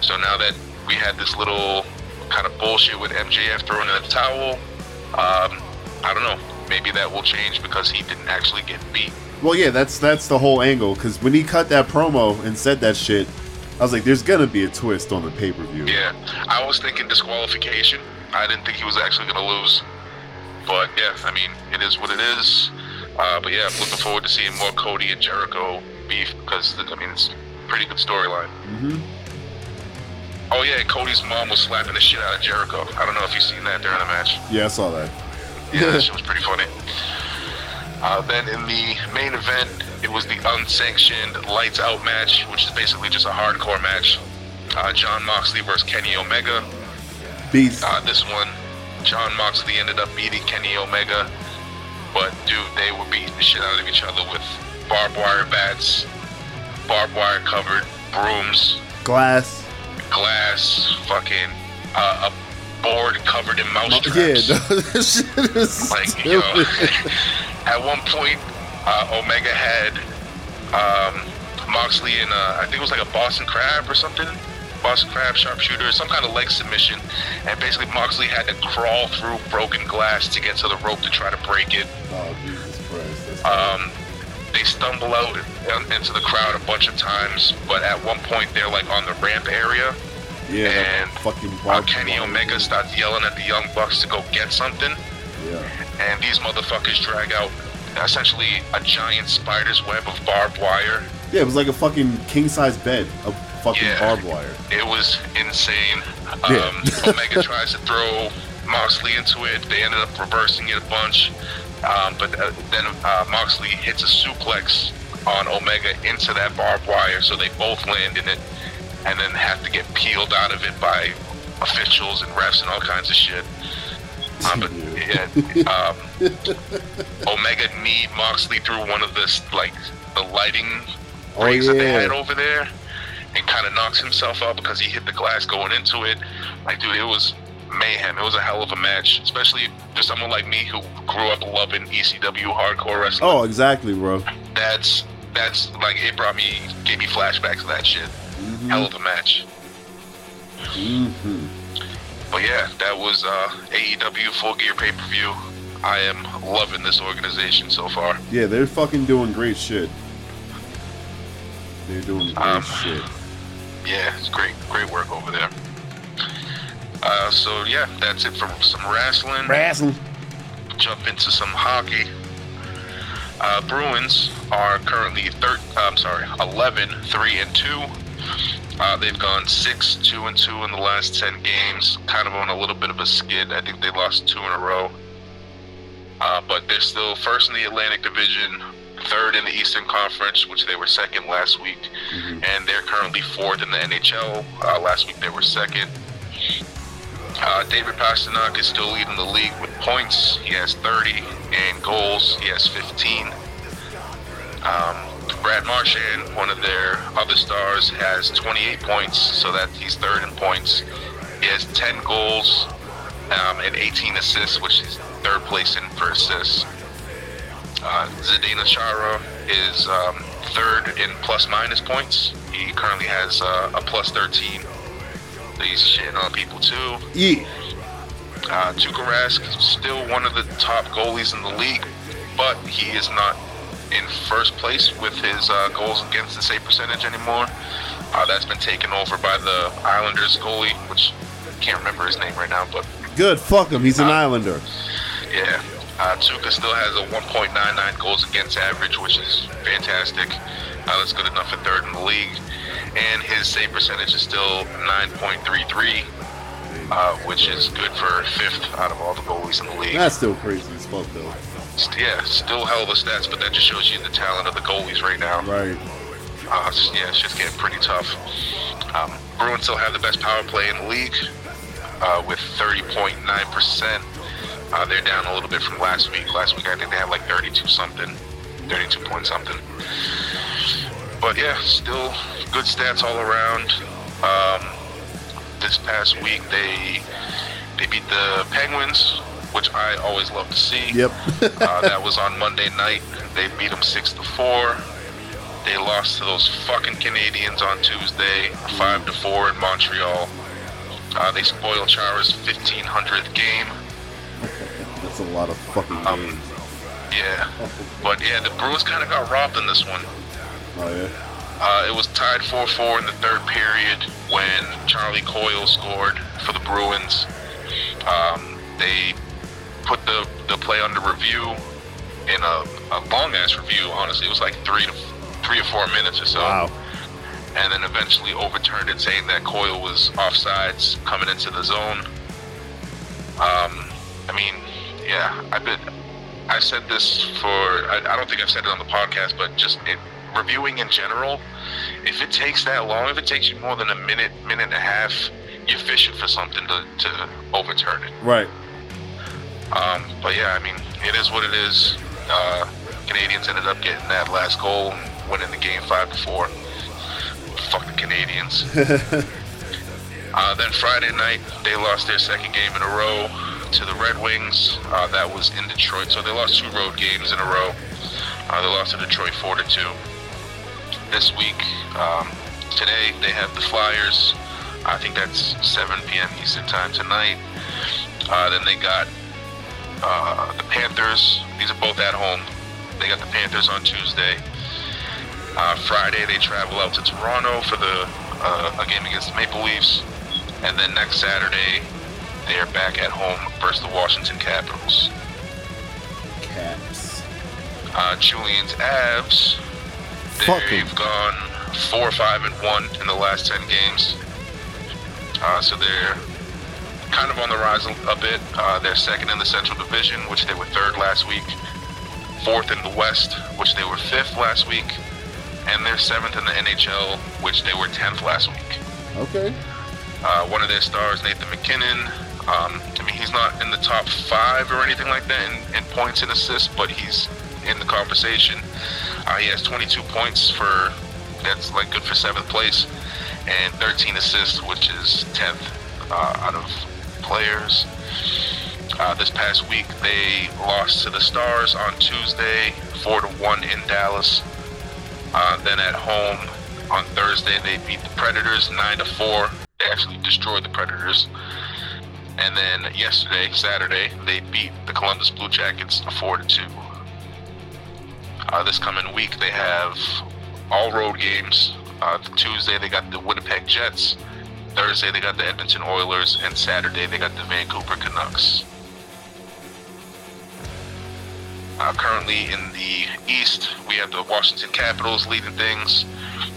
[0.00, 0.54] So now that
[0.86, 1.84] we had this little
[2.28, 4.54] kind of bullshit with MJF throwing in the towel,
[5.14, 5.62] um,
[6.04, 6.38] I don't know.
[6.68, 9.12] Maybe that will change because he didn't actually get beat.
[9.42, 10.94] Well, yeah, that's that's the whole angle.
[10.94, 13.28] Because when he cut that promo and said that shit,
[13.78, 16.12] I was like, "There's gonna be a twist on the pay per view." Yeah,
[16.48, 18.00] I was thinking disqualification.
[18.32, 19.82] I didn't think he was actually going to lose.
[20.66, 22.70] But yeah, I mean, it is what it is.
[23.18, 26.94] Uh, but yeah, I'm looking forward to seeing more Cody and Jericho beef because I
[26.96, 28.48] mean it's a pretty good storyline.
[28.48, 28.98] hmm
[30.52, 32.86] Oh yeah, Cody's mom was slapping the shit out of Jericho.
[32.96, 34.38] I don't know if you've seen that during the match.
[34.50, 35.10] Yeah, I saw that.
[35.72, 36.64] Yeah, that shit was pretty funny.
[38.00, 39.68] Uh, then in the main event,
[40.04, 44.20] it was the unsanctioned lights out match, which is basically just a hardcore match.
[44.76, 46.62] Uh, Jon Moxley versus Kenny Omega.
[47.52, 47.82] Beast.
[47.84, 48.48] Uh, this one,
[49.02, 51.28] Jon Moxley ended up beating Kenny Omega,
[52.16, 54.42] but dude, they were beating the shit out of each other with
[54.88, 56.06] barbed wire bats,
[56.88, 59.62] barbed wire covered brooms, Glass.
[60.08, 61.50] glass, fucking
[61.94, 66.64] uh, a board covered in mouse Yeah, no, this shit is Like, you know,
[67.66, 68.40] at one point,
[68.86, 69.92] uh, Omega had
[70.72, 71.20] um,
[71.70, 74.26] Moxley in, a, I think it was like a Boston Crab or something.
[74.86, 77.00] Boston Crab sharpshooter, some kind of leg submission,
[77.48, 81.10] and basically Moxley had to crawl through broken glass to get to the rope to
[81.10, 81.88] try to break it.
[82.12, 83.44] Oh Jesus Christ!
[83.44, 83.90] Um,
[84.52, 85.36] they stumble out
[85.90, 89.14] into the crowd a bunch of times, but at one point they're like on the
[89.14, 89.92] ramp area.
[90.48, 90.68] yeah,
[91.02, 92.20] and, fucking Uh, Kenny.
[92.20, 94.92] Omega starts yelling at the Young Bucks to go get something.
[95.50, 95.68] Yeah,
[95.98, 97.50] and these motherfuckers drag out
[98.04, 101.02] essentially a giant spider's web of barbed wire.
[101.36, 104.00] Yeah, it was like a fucking king size bed of fucking Yeah.
[104.00, 104.54] barbed wire.
[104.70, 106.02] It was insane.
[106.50, 106.56] Yeah.
[106.56, 108.30] Um, Omega tries to throw
[108.66, 109.62] Moxley into it.
[109.68, 111.30] They ended up reversing it a bunch.
[111.84, 114.92] Um, but uh, then uh, Moxley hits a suplex
[115.26, 118.38] on Omega into that barbed wire, so they both land in it
[119.04, 121.12] and then have to get peeled out of it by
[121.60, 123.44] officials and refs and all kinds of shit.
[124.50, 125.28] Um, but yeah,
[125.70, 125.96] um,
[127.28, 129.74] Omega knee Moxley through one of this like
[130.14, 130.66] the lighting
[131.38, 132.12] Oh, rings that they yeah.
[132.12, 132.68] over there,
[133.34, 136.18] and kind of knocks himself out because he hit the glass going into it.
[136.64, 137.34] Like, dude, it was
[137.78, 138.18] mayhem.
[138.18, 141.42] It was a hell of a match, especially for someone like me who grew up
[141.42, 143.30] loving ECW hardcore wrestling.
[143.30, 144.22] Oh, exactly, bro.
[144.54, 148.08] That's that's like it brought me gave me flashbacks of that shit.
[148.68, 149.44] Hell of a match.
[150.58, 151.46] hmm
[152.30, 155.32] But yeah, that was uh, AEW Full Gear pay per view.
[155.84, 158.18] I am loving this organization so far.
[158.30, 159.90] Yeah, they're fucking doing great shit.
[161.88, 163.02] They're doing great Um, shit.
[163.86, 165.48] Yeah, it's great, great work over there.
[167.02, 169.46] Uh, so yeah, that's it from some wrestling.
[169.46, 169.94] Wrestling.
[170.76, 172.08] Jump into some hockey.
[173.40, 177.82] Uh, Bruins are currently thir- I'm sorry, 11, 3 and 2.
[178.80, 181.98] Uh, they've gone 6, 2 and 2 in the last 10 games.
[182.06, 183.52] Kind of on a little bit of a skid.
[183.52, 184.90] I think they lost two in a row.
[186.20, 188.62] Uh, but they're still first in the Atlantic Division,
[189.08, 191.78] third in the Eastern Conference, which they were second last week,
[192.44, 194.44] and they're currently fourth in the NHL.
[194.62, 195.90] Uh, last week they were second.
[197.38, 200.38] Uh, David Pastrnak is still leading the league with points.
[200.38, 203.26] He has 30, and goals he has 15.
[204.62, 204.96] Um,
[205.42, 210.30] Brad Marchand, one of their other stars, has 28 points, so that he's third in
[210.30, 210.80] points.
[211.40, 212.66] He has 10 goals
[213.30, 216.64] um, and 18 assists, which is third place in for assists.
[217.82, 220.16] Uh, Zdeno Chara is um,
[220.54, 222.32] third in plus minus points.
[222.52, 224.60] He currently has uh, a plus 13.
[224.62, 226.96] So he's shitting on people too.
[227.14, 227.46] Yeah.
[228.48, 231.84] Uh, Tuukka Rask is still one of the top goalies in the league,
[232.36, 233.36] but he is not
[233.92, 237.46] in first place with his uh, goals against the save percentage anymore.
[238.12, 241.12] Uh, that's been taken over by the Islanders goalie, which
[241.48, 243.40] I can't remember his name right now, but Good.
[243.40, 243.82] Fuck him.
[243.82, 244.60] He's an Uh, Islander.
[245.32, 245.62] yeah.
[245.98, 250.28] Uh, Tuukka still has a 1.99 goals against average, which is fantastic.
[250.86, 252.28] Uh, that's good enough for third in the league.
[252.96, 256.04] And his save percentage is still 9.33,
[256.90, 259.94] uh, which is good for fifth out of all the goalies in the league.
[259.94, 261.32] That's still crazy as fuck, though.
[261.76, 264.54] St- yeah, still hell of a stats, but that just shows you the talent of
[264.54, 265.40] the goalies right now.
[265.42, 265.76] Right.
[266.48, 268.14] Uh, yeah, it's just getting pretty tough.
[268.94, 271.14] Um, Bruins still have the best power play in the league
[272.00, 274.02] uh, with 30.9%.
[274.72, 276.32] Uh, they're down a little bit from last week.
[276.34, 278.08] Last week, I think they had like 32 something,
[278.68, 279.56] 32 point something.
[281.20, 282.12] But yeah, still
[282.52, 283.72] good stats all around.
[284.22, 284.66] Um,
[285.60, 287.00] this past week, they
[287.78, 289.18] they beat the Penguins,
[289.52, 290.92] which I always love to see.
[290.92, 291.10] Yep.
[291.42, 293.02] uh, that was on Monday night.
[293.34, 294.76] They beat them six to four.
[295.64, 300.28] They lost to those fucking Canadiens on Tuesday, five to four in Montreal.
[301.16, 303.66] Uh, they spoiled Chara's 1500th game.
[305.16, 306.40] That's a lot of fucking Um, games.
[307.12, 307.48] Yeah,
[308.02, 310.02] but yeah, the Bruins kind of got robbed in this one.
[310.78, 311.08] Oh yeah.
[311.58, 316.58] Uh, it was tied 4-4 in the third period when Charlie Coyle scored for the
[316.60, 317.24] Bruins.
[318.06, 319.14] Um, they
[319.84, 321.44] put the, the play under review
[322.28, 323.86] in a, a long ass review.
[323.92, 324.92] Honestly, it was like three to
[325.42, 326.40] three or four minutes or so.
[326.40, 326.70] Wow.
[327.56, 332.00] and then eventually overturned it, saying that Coyle was offsides coming into the zone.
[333.40, 333.88] Um,
[334.28, 334.54] I mean,
[335.06, 335.80] yeah, I've been,
[336.48, 339.56] I said this for, I, I don't think I've said it on the podcast, but
[339.56, 339.98] just it,
[340.36, 341.40] reviewing in general,
[342.04, 344.72] if it takes that long, if it takes you more than a minute, minute and
[344.72, 345.30] a half,
[345.66, 348.12] you're fishing for something to, to overturn it.
[348.22, 348.48] Right.
[349.72, 351.96] Um, but yeah, I mean, it is what it is.
[352.28, 352.66] Uh,
[353.06, 356.48] Canadiens ended up getting that last goal, and winning the game five to four.
[357.70, 358.66] Fuck the Canadiens.
[360.34, 363.28] uh, then Friday night, they lost their second game in a row
[363.72, 364.78] to the Red Wings.
[364.86, 367.72] Uh, that was in Detroit, so they lost two road games in a row.
[368.48, 369.88] Uh, they lost to Detroit four to two.
[371.10, 371.58] This week,
[371.96, 372.28] um,
[372.76, 374.34] today they have the Flyers.
[374.84, 376.28] I think that's 7 p.m.
[376.40, 377.38] Eastern time tonight.
[378.28, 379.08] Uh, then they got
[380.02, 381.40] uh, the Panthers.
[381.58, 382.40] These are both at home.
[383.00, 384.36] They got the Panthers on Tuesday.
[385.56, 388.06] Uh, Friday they travel out to Toronto for the
[388.40, 390.02] uh, a game against the Maple Leafs,
[390.62, 391.82] and then next Saturday
[392.46, 395.10] they are back at home versus the Washington Capitals.
[396.42, 397.22] Caps.
[397.94, 399.58] Uh, Julian's Avs.
[400.84, 401.34] They've gone
[401.90, 404.16] four, five, and one in the last ten games.
[405.42, 406.14] Uh, so they're
[407.10, 408.40] kind of on the rise a, a bit.
[408.54, 411.44] Uh, they're second in the Central Division, which they were third last week.
[412.44, 414.86] Fourth in the West, which they were fifth last week,
[415.66, 418.78] and they're seventh in the NHL, which they were tenth last week.
[419.16, 419.54] Okay.
[420.22, 421.98] Uh, one of their stars, Nathan MacKinnon.
[422.46, 425.84] Um, I mean, he's not in the top five or anything like that in, in
[425.90, 427.28] points and assists, but he's
[427.68, 428.60] in the conversation.
[429.26, 430.92] Uh, he has 22 points for
[431.42, 432.86] that's like good for seventh place,
[433.46, 436.64] and 13 assists, which is 10th uh, out of
[437.22, 437.86] players.
[438.98, 442.70] Uh, this past week, they lost to the Stars on Tuesday,
[443.02, 444.42] four to one in Dallas.
[445.34, 446.38] Uh, then at home
[446.90, 449.50] on Thursday, they beat the Predators nine to four.
[449.78, 451.28] They actually destroyed the Predators.
[452.38, 456.66] And then yesterday, Saturday, they beat the Columbus Blue Jackets four to two.
[458.48, 459.98] Uh, this coming week, they have
[460.70, 461.74] all road games.
[462.00, 464.16] Uh, Tuesday, they got the Winnipeg Jets.
[464.74, 466.38] Thursday, they got the Edmonton Oilers.
[466.42, 468.64] And Saturday, they got the Vancouver Canucks.
[471.78, 476.04] Uh, currently in the East, we have the Washington Capitals leading things.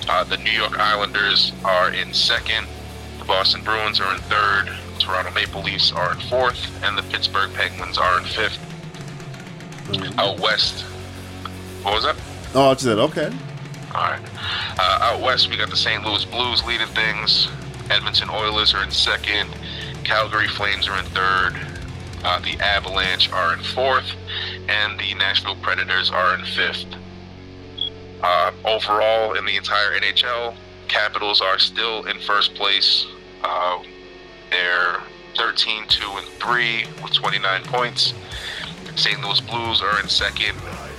[0.07, 2.67] Uh, the New York Islanders are in second.
[3.17, 4.77] The Boston Bruins are in third.
[5.09, 6.83] Toronto Maple Leafs are in fourth.
[6.83, 8.59] And the Pittsburgh Penguins are in fifth.
[10.19, 10.83] Out west,
[11.81, 12.15] what was that?
[12.53, 13.31] Oh, I just said okay.
[13.95, 14.21] All right.
[14.77, 16.05] Uh, out west, we got the St.
[16.05, 17.47] Louis Blues leading things.
[17.89, 19.49] Edmonton Oilers are in second.
[20.03, 21.55] Calgary Flames are in third.
[22.23, 24.11] Uh, the Avalanche are in fourth,
[24.67, 26.85] and the Nashville Predators are in fifth.
[28.21, 30.55] Uh, overall, in the entire NHL,
[30.87, 33.07] Capitals are still in first place.
[34.49, 35.01] They're
[35.35, 38.13] 13, 2, and 3 with 29 points.
[38.95, 39.21] St.
[39.21, 40.55] Louis Blues are in second.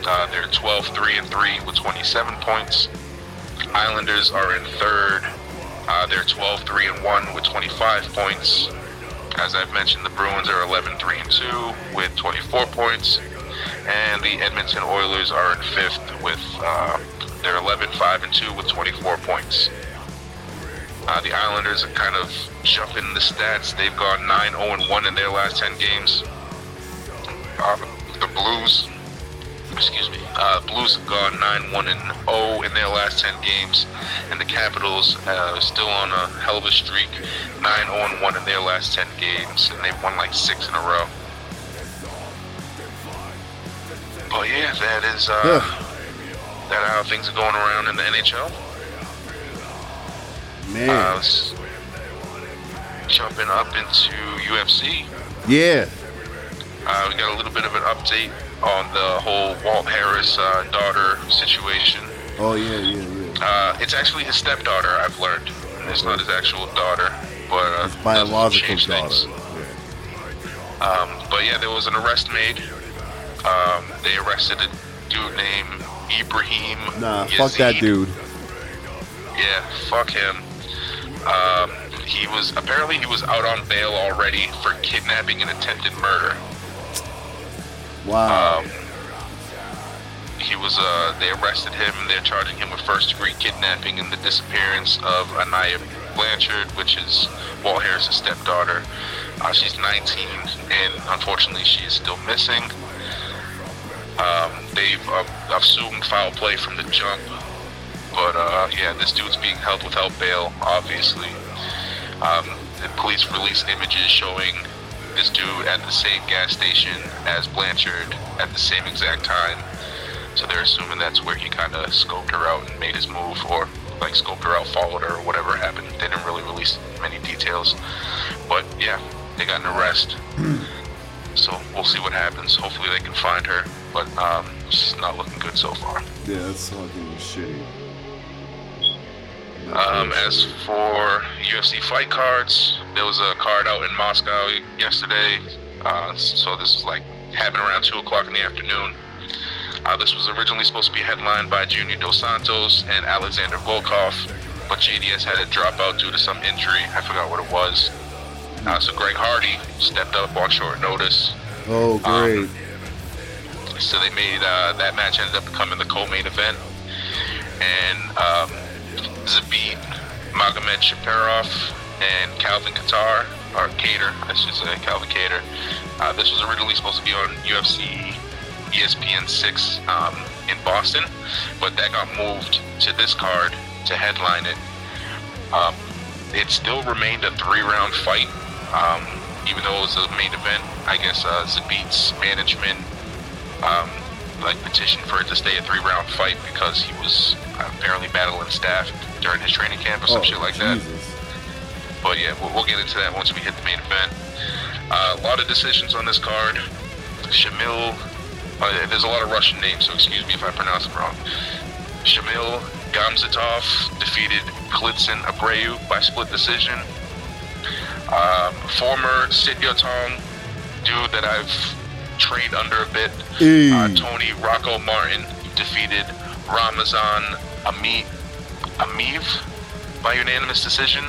[0.07, 2.89] Uh, they're 12, 3, and 3 with 27 points.
[3.75, 5.23] Islanders are in third.
[5.87, 8.69] Uh, they're 12, 3, and 1 with 25 points.
[9.37, 13.21] As I've mentioned, the Bruins are 11, 3, and 2 with 24 points.
[13.87, 16.99] And the Edmonton Oilers are in fifth with uh,
[17.43, 19.71] they're 11, 5, and 2 with 24 points.
[21.13, 22.31] Uh, the Islanders are kind of
[22.63, 23.77] jumping the stats.
[23.77, 26.23] They've gone 9, 0, and 1 in their last 10 games.
[27.59, 27.77] Uh,
[28.21, 28.89] the Blues,
[29.73, 32.01] excuse me, uh, Blues have gone 9, 1, and
[32.31, 33.87] 0 in their last 10 games,
[34.31, 37.11] and the Capitals uh, are still on a hell of a streak,
[37.61, 40.75] 9, 0, and 1 in their last 10 games, and they've won like six in
[40.75, 41.07] a row.
[44.31, 45.87] But yeah, that is uh, Yeah.
[46.71, 48.70] that how things are going around in the NHL.
[50.73, 50.89] Man.
[50.91, 51.23] Uh,
[53.09, 54.13] jumping up into
[54.47, 55.05] UFC.
[55.49, 55.87] yeah.
[56.87, 58.31] Uh, we got a little bit of an update
[58.63, 62.01] on the whole Walt Harris uh, daughter situation.
[62.39, 63.35] Oh yeah, yeah, yeah.
[63.41, 65.51] Uh, it's actually his stepdaughter, I've learned.
[65.89, 67.13] It's not his actual daughter,
[67.51, 69.09] but uh, His biological daughter.
[69.09, 69.25] things.
[70.81, 72.59] Um, but yeah, there was an arrest made.
[73.45, 74.69] Um, they arrested a
[75.11, 75.85] dude named
[76.19, 76.79] Ibrahim.
[77.01, 78.09] Nah, fuck that dude.
[79.37, 79.61] Yeah,
[79.91, 80.37] fuck him.
[81.27, 81.71] Um,
[82.07, 86.37] he was apparently he was out on bail already for kidnapping and attempted murder.
[88.07, 88.61] Wow.
[88.61, 88.71] Um,
[90.39, 91.93] he was uh, they arrested him.
[92.01, 95.81] and They're charging him with first degree kidnapping and the disappearance of Aniah
[96.15, 97.29] Blanchard, which is
[97.63, 98.83] Walt Harris's stepdaughter.
[99.41, 100.27] Uh, she's 19,
[100.71, 102.63] and unfortunately, she is still missing.
[104.19, 107.23] Um, they've uh, assumed foul play from the jump,
[108.13, 111.29] but uh, yeah, this dude's being held without bail, obviously.
[112.23, 112.47] Um,
[112.83, 114.55] the police released images showing
[115.15, 116.97] this dude at the same gas station
[117.27, 119.59] as Blanchard at the same exact time.
[120.35, 123.45] So they're assuming that's where he kind of scoped her out and made his move,
[123.51, 123.69] or
[124.01, 125.89] like scoped her out, followed her, or whatever happened.
[125.99, 127.75] They didn't really release many details,
[128.49, 129.01] but yeah,
[129.37, 130.17] they got an arrest.
[131.35, 132.55] so we'll see what happens.
[132.57, 136.03] Hopefully they can find her, but um, it's not looking good so far.
[136.27, 137.63] yeah, that's fucking shitty.
[139.73, 144.49] Um, as for UFC fight cards, there was a card out in Moscow
[144.79, 145.39] yesterday.
[145.83, 147.03] Uh, so this was like
[147.33, 148.95] happening around two o'clock in the afternoon.
[149.85, 154.13] Uh, this was originally supposed to be headlined by Junior Dos Santos and Alexander Volkov,
[154.69, 156.83] but JDS had to drop out due to some injury.
[156.95, 157.91] I forgot what it was.
[158.67, 161.33] Uh, so Greg Hardy stepped up on short notice.
[161.69, 162.51] Oh great.
[163.81, 166.59] So they made uh, that match ended up becoming the co-main event,
[167.63, 168.51] and um,
[169.31, 169.79] Zabit
[170.33, 171.47] Magomedsharipov
[172.03, 175.41] and Calvin Qatar or Cater, I should say Calvin Cater.
[176.01, 178.11] Uh, this was originally supposed to be on UFC
[178.75, 180.17] ESPN six um,
[180.51, 181.05] in Boston,
[181.61, 183.53] but that got moved to this card
[183.87, 184.59] to headline it.
[185.55, 185.75] Um,
[186.35, 188.27] it still remained a three-round fight,
[188.75, 189.07] um,
[189.49, 190.63] even though it was a main event.
[190.89, 192.79] I guess uh, Zabit's management
[193.63, 193.91] um,
[194.43, 198.91] like petitioned for it to stay a three-round fight because he was apparently battling staph
[199.21, 200.81] during his training camp or some oh, shit like that.
[202.03, 204.13] But yeah, we'll, we'll get into that once we hit the main event.
[204.91, 206.57] Uh, a lot of decisions on this card.
[207.31, 207.95] Shamil,
[208.61, 211.15] uh, there's a lot of Russian names, so excuse me if I pronounce them wrong.
[212.03, 212.61] Shamil
[212.93, 216.79] Gamzatov defeated Klidson Abreu by split decision.
[218.11, 220.19] Um, former Sityodtong
[220.85, 221.79] dude that I've
[222.19, 223.11] trained under a bit.
[223.41, 225.23] Uh, Tony Rocco Martin
[225.55, 226.05] defeated
[226.49, 228.05] Ramazan Ami
[228.81, 229.23] Amiv
[230.03, 231.05] by unanimous decision.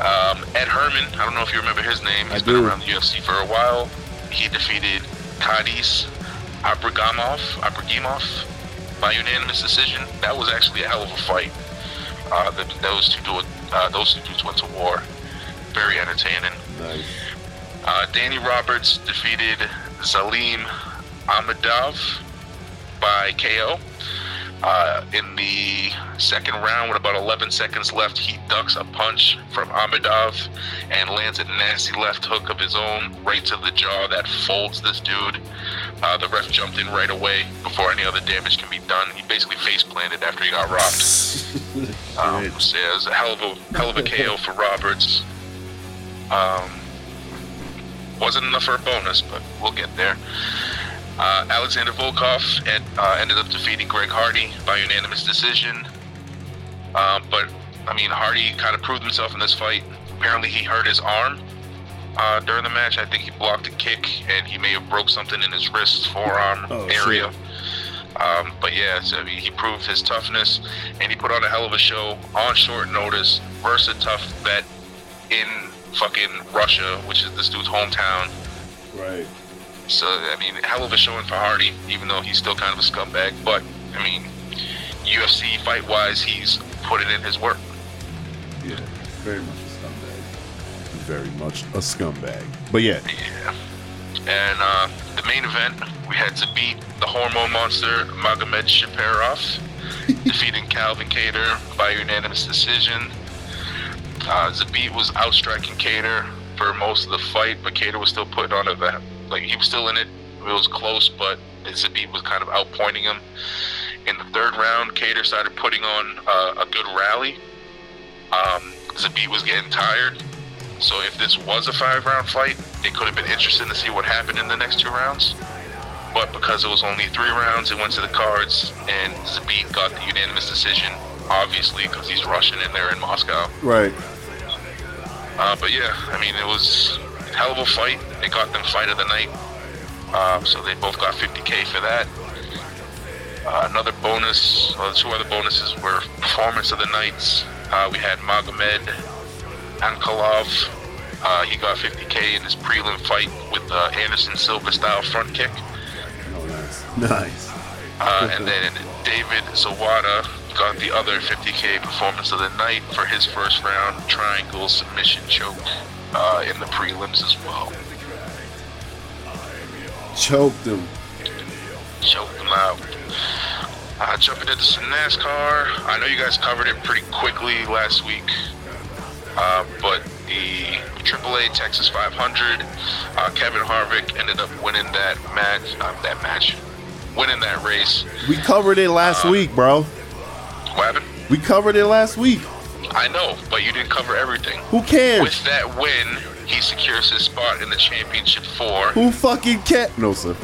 [0.00, 2.26] Um, Ed Herman, I don't know if you remember his name.
[2.26, 2.66] He's I been do.
[2.66, 3.86] around the UFC for a while.
[4.30, 5.02] He defeated
[5.38, 6.06] Kadis
[6.62, 8.50] Abragamov, Abragimov
[9.00, 10.02] by unanimous decision.
[10.20, 11.52] That was actually a hell of a fight.
[12.32, 13.40] Uh, the, those two do
[13.72, 15.02] uh, those two dudes went to war.
[15.72, 16.52] Very entertaining.
[16.80, 17.04] Nice.
[17.84, 19.58] Uh, Danny Roberts defeated
[20.00, 20.64] Zalim
[21.26, 22.20] Ahmedov
[23.00, 23.78] by KO.
[24.66, 29.68] Uh, in the second round, with about 11 seconds left, he ducks a punch from
[29.68, 30.48] Ahmedov
[30.90, 34.80] and lands a nasty left hook of his own right to the jaw that folds
[34.80, 35.38] this dude.
[36.02, 39.06] Uh, the ref jumped in right away before any other damage can be done.
[39.14, 41.94] He basically face planted after he got robbed.
[42.16, 45.24] Um, so yeah, it was a hell of a hell of a KO for Roberts.
[46.30, 46.70] Um,
[48.20, 50.16] wasn't enough for a bonus, but we'll get there.
[51.18, 55.86] Uh, Alexander Volkov and, uh, ended up defeating Greg Hardy by unanimous decision.
[56.94, 57.48] Um, but
[57.86, 59.84] I mean, Hardy kind of proved himself in this fight.
[60.18, 61.40] Apparently, he hurt his arm
[62.16, 62.98] uh, during the match.
[62.98, 66.08] I think he blocked a kick, and he may have broke something in his wrist,
[66.08, 67.30] forearm Oh, area.
[68.16, 70.60] Um, but yeah, so he, he proved his toughness,
[71.00, 74.24] and he put on a hell of a show on short notice versus a tough
[74.44, 74.64] vet
[75.30, 75.46] in
[75.94, 78.30] fucking Russia, which is this dude's hometown.
[78.96, 79.26] Right.
[79.88, 82.78] So I mean, hell of a showing for Hardy, even though he's still kind of
[82.78, 83.32] a scumbag.
[83.44, 83.62] But
[83.94, 84.24] I mean,
[85.04, 87.58] UFC fight wise, he's putting in his work.
[88.64, 88.76] Yeah.
[89.22, 90.20] Very much a scumbag.
[91.04, 92.44] Very much a scumbag.
[92.72, 93.00] But yeah.
[93.06, 93.54] Yeah.
[94.26, 95.74] And uh, the main event,
[96.08, 99.60] we had to beat the hormone monster Magomedsharipov,
[100.24, 103.10] defeating Calvin Cater by unanimous decision.
[104.22, 106.24] Uh, Zabit was outstriking Cater
[106.56, 108.74] for most of the fight, but Cater was still putting on a
[109.28, 110.08] like he was still in it.
[110.38, 113.18] It was close, but Zabit was kind of outpointing him.
[114.06, 117.36] In the third round, Cater started putting on uh, a good rally.
[118.30, 120.22] Um, Zabit was getting tired,
[120.80, 124.04] so if this was a five-round fight, it could have been interesting to see what
[124.04, 125.34] happened in the next two rounds.
[126.12, 129.90] But because it was only three rounds, it went to the cards, and Zabit got
[129.92, 130.92] the unanimous decision.
[131.30, 133.48] Obviously, because he's Russian and they're in Moscow.
[133.62, 133.94] Right.
[135.38, 136.98] Uh, but yeah, I mean, it was
[137.34, 137.98] hell of a fight.
[138.22, 139.28] It got them fight of the night.
[140.14, 142.06] Uh, so they both got 50k for that.
[143.46, 147.44] Uh, another bonus, well, two other bonuses were performance of the nights.
[147.70, 148.86] Uh, we had Magomed
[149.82, 150.70] Ankalaev.
[151.22, 155.50] Uh, he got 50k in his prelim fight with uh, Anderson Silva style front kick.
[156.34, 156.96] Oh, nice.
[156.96, 157.50] Nice.
[158.00, 158.72] Uh, and then
[159.04, 164.68] David Zawada got the other 50k performance of the night for his first round triangle
[164.68, 165.56] submission choke
[166.14, 167.72] uh, in the prelims as well.
[170.16, 170.86] Choked him.
[172.00, 172.78] Choked him out.
[174.00, 175.66] Uh, jumping into some NASCAR.
[175.86, 178.24] I know you guys covered it pretty quickly last week,
[179.36, 182.66] uh, but the AAA Texas 500,
[183.16, 185.76] uh, Kevin Harvick ended up winning that match.
[185.80, 186.56] Uh, that match,
[187.16, 188.04] winning that race.
[188.28, 189.82] We covered it last Uh, week, bro.
[189.82, 191.06] What happened?
[191.30, 192.40] We covered it last week.
[192.90, 194.58] I know, but you didn't cover everything.
[194.70, 195.22] Who cares?
[195.22, 198.88] With that win, he secures his spot in the championship four.
[198.88, 199.96] Who fucking cares?
[199.96, 200.32] No, sir.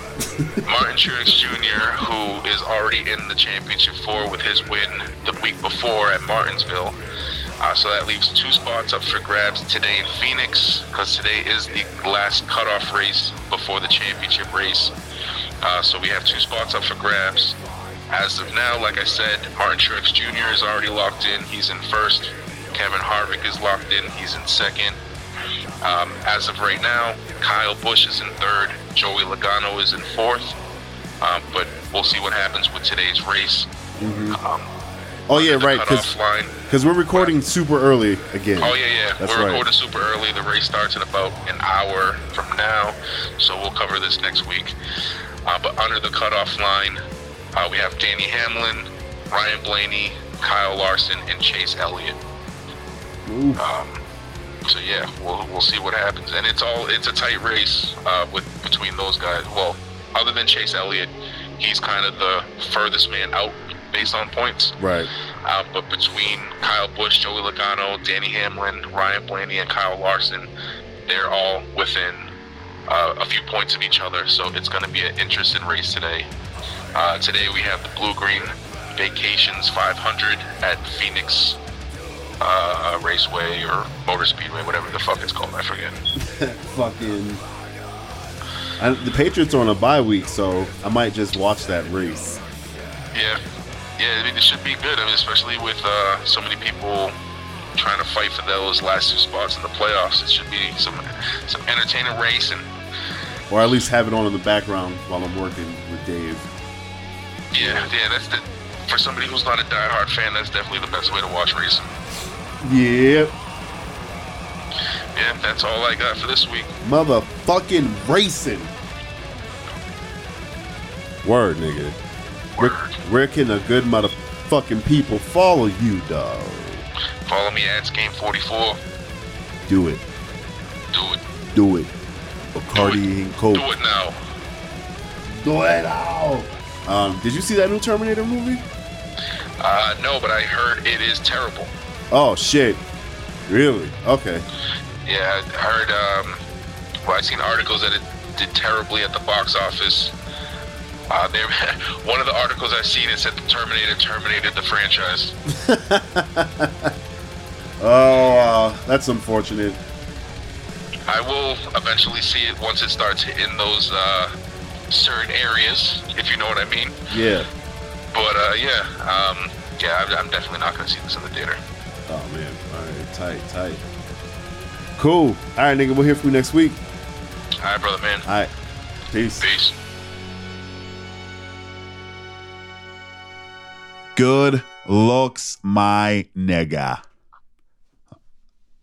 [0.66, 4.90] Martin Truex Jr., who is already in the championship four with his win
[5.26, 6.94] the week before at Martinsville.
[7.62, 11.66] Uh, so that leaves two spots up for grabs today in Phoenix, because today is
[11.66, 14.90] the last cutoff race before the championship race.
[15.62, 17.54] Uh, so we have two spots up for grabs.
[18.12, 20.52] As of now, like I said, Martin Truex Jr.
[20.52, 21.42] is already locked in.
[21.44, 22.30] He's in first.
[22.74, 24.08] Kevin Harvick is locked in.
[24.12, 24.94] He's in second.
[25.82, 28.70] Um, as of right now, Kyle Busch is in third.
[28.94, 30.54] Joey Logano is in fourth.
[31.22, 33.66] Um, but we'll see what happens with today's race.
[34.44, 34.60] Um,
[35.32, 35.78] Oh yeah, right.
[35.78, 38.60] Because we're recording super early again.
[38.64, 39.16] Oh yeah, yeah.
[39.16, 39.50] That's We're right.
[39.52, 40.32] recording super early.
[40.32, 42.92] The race starts in about an hour from now,
[43.38, 44.74] so we'll cover this next week.
[45.46, 46.98] Uh, but under the cutoff line,
[47.56, 48.86] uh, we have Denny Hamlin,
[49.30, 52.16] Ryan Blaney, Kyle Larson, and Chase Elliott.
[53.28, 53.88] Um,
[54.68, 56.32] so yeah, we'll we'll see what happens.
[56.32, 59.44] And it's all it's a tight race uh, with between those guys.
[59.46, 59.76] Well,
[60.14, 61.08] other than Chase Elliott,
[61.58, 63.52] he's kind of the furthest man out
[63.92, 64.72] based on points.
[64.80, 65.08] Right.
[65.44, 70.48] Uh, but between Kyle Busch, Joey Logano, Denny Hamlin, Ryan Blaney, and Kyle Larson,
[71.06, 72.14] they're all within
[72.88, 74.26] uh, a few points of each other.
[74.26, 76.24] So it's going to be an interesting race today.
[76.94, 78.42] Uh, today we have the Bluegreen
[78.96, 81.56] Vacations 500 at Phoenix
[82.40, 85.54] uh, Raceway or Motor Speedway, whatever the fuck it's called.
[85.54, 85.92] I forget.
[86.74, 87.36] Fucking.
[88.80, 92.40] I, the Patriots are on a bye week, so I might just watch that race.
[93.14, 93.38] Yeah,
[94.00, 94.20] yeah.
[94.20, 94.98] I mean, it should be good.
[94.98, 97.12] I mean, especially with uh, so many people
[97.76, 100.22] trying to fight for those last two spots in the playoffs.
[100.24, 100.98] It should be some
[101.46, 102.60] some entertaining race and
[103.52, 106.38] Or at least have it on in the background while I'm working with Dave.
[107.52, 108.08] Yeah, yeah.
[108.08, 108.40] That's the
[108.90, 110.34] for somebody who's not a diehard fan.
[110.34, 111.84] That's definitely the best way to watch racing.
[112.72, 113.30] Yep.
[115.16, 116.64] Yeah, that's all I got for this week.
[116.88, 118.60] Motherfucking racing.
[121.28, 121.90] Word, nigga.
[122.58, 122.70] Where,
[123.10, 126.42] where can a good motherfucking people follow you, dog?
[127.28, 128.76] Follow me at Skame 44.
[129.68, 129.98] Do it.
[130.92, 131.20] Do it.
[131.54, 131.86] Do it.
[132.52, 133.54] Bacardi and Coke.
[133.54, 134.12] Do it now.
[135.44, 136.42] Do it now.
[136.90, 138.60] Um, did you see that new Terminator movie?
[139.60, 141.66] Uh, no, but I heard it is terrible.
[142.10, 142.74] Oh shit.
[143.48, 143.88] Really?
[144.06, 144.42] Okay.
[145.06, 145.90] Yeah, I heard.
[145.90, 146.34] Um,
[147.06, 148.02] well, I've seen articles that it
[148.36, 150.10] did terribly at the box office.
[151.08, 151.46] Uh, there,
[152.04, 155.32] one of the articles I've seen it said the Terminator terminated the franchise.
[157.82, 159.74] Oh, uh, that's unfortunate.
[161.08, 164.36] I will eventually see it once it starts hitting those uh,
[164.90, 166.90] certain areas, if you know what I mean.
[167.14, 167.44] Yeah.
[168.12, 171.28] But uh, yeah, um, yeah, I'm, I'm definitely not going to see this in the
[171.28, 171.56] theater.
[172.08, 172.52] Oh man.
[172.74, 173.14] All right.
[173.14, 173.48] Tight.
[173.48, 173.76] Tight.
[174.98, 175.28] Cool.
[175.28, 175.94] All right, nigga.
[175.94, 176.72] We'll hear from you next week.
[177.56, 178.20] All right, brother, man.
[178.22, 178.48] All right.
[179.12, 179.40] Peace.
[179.40, 179.72] Peace.
[184.16, 187.02] Good looks, my nigga.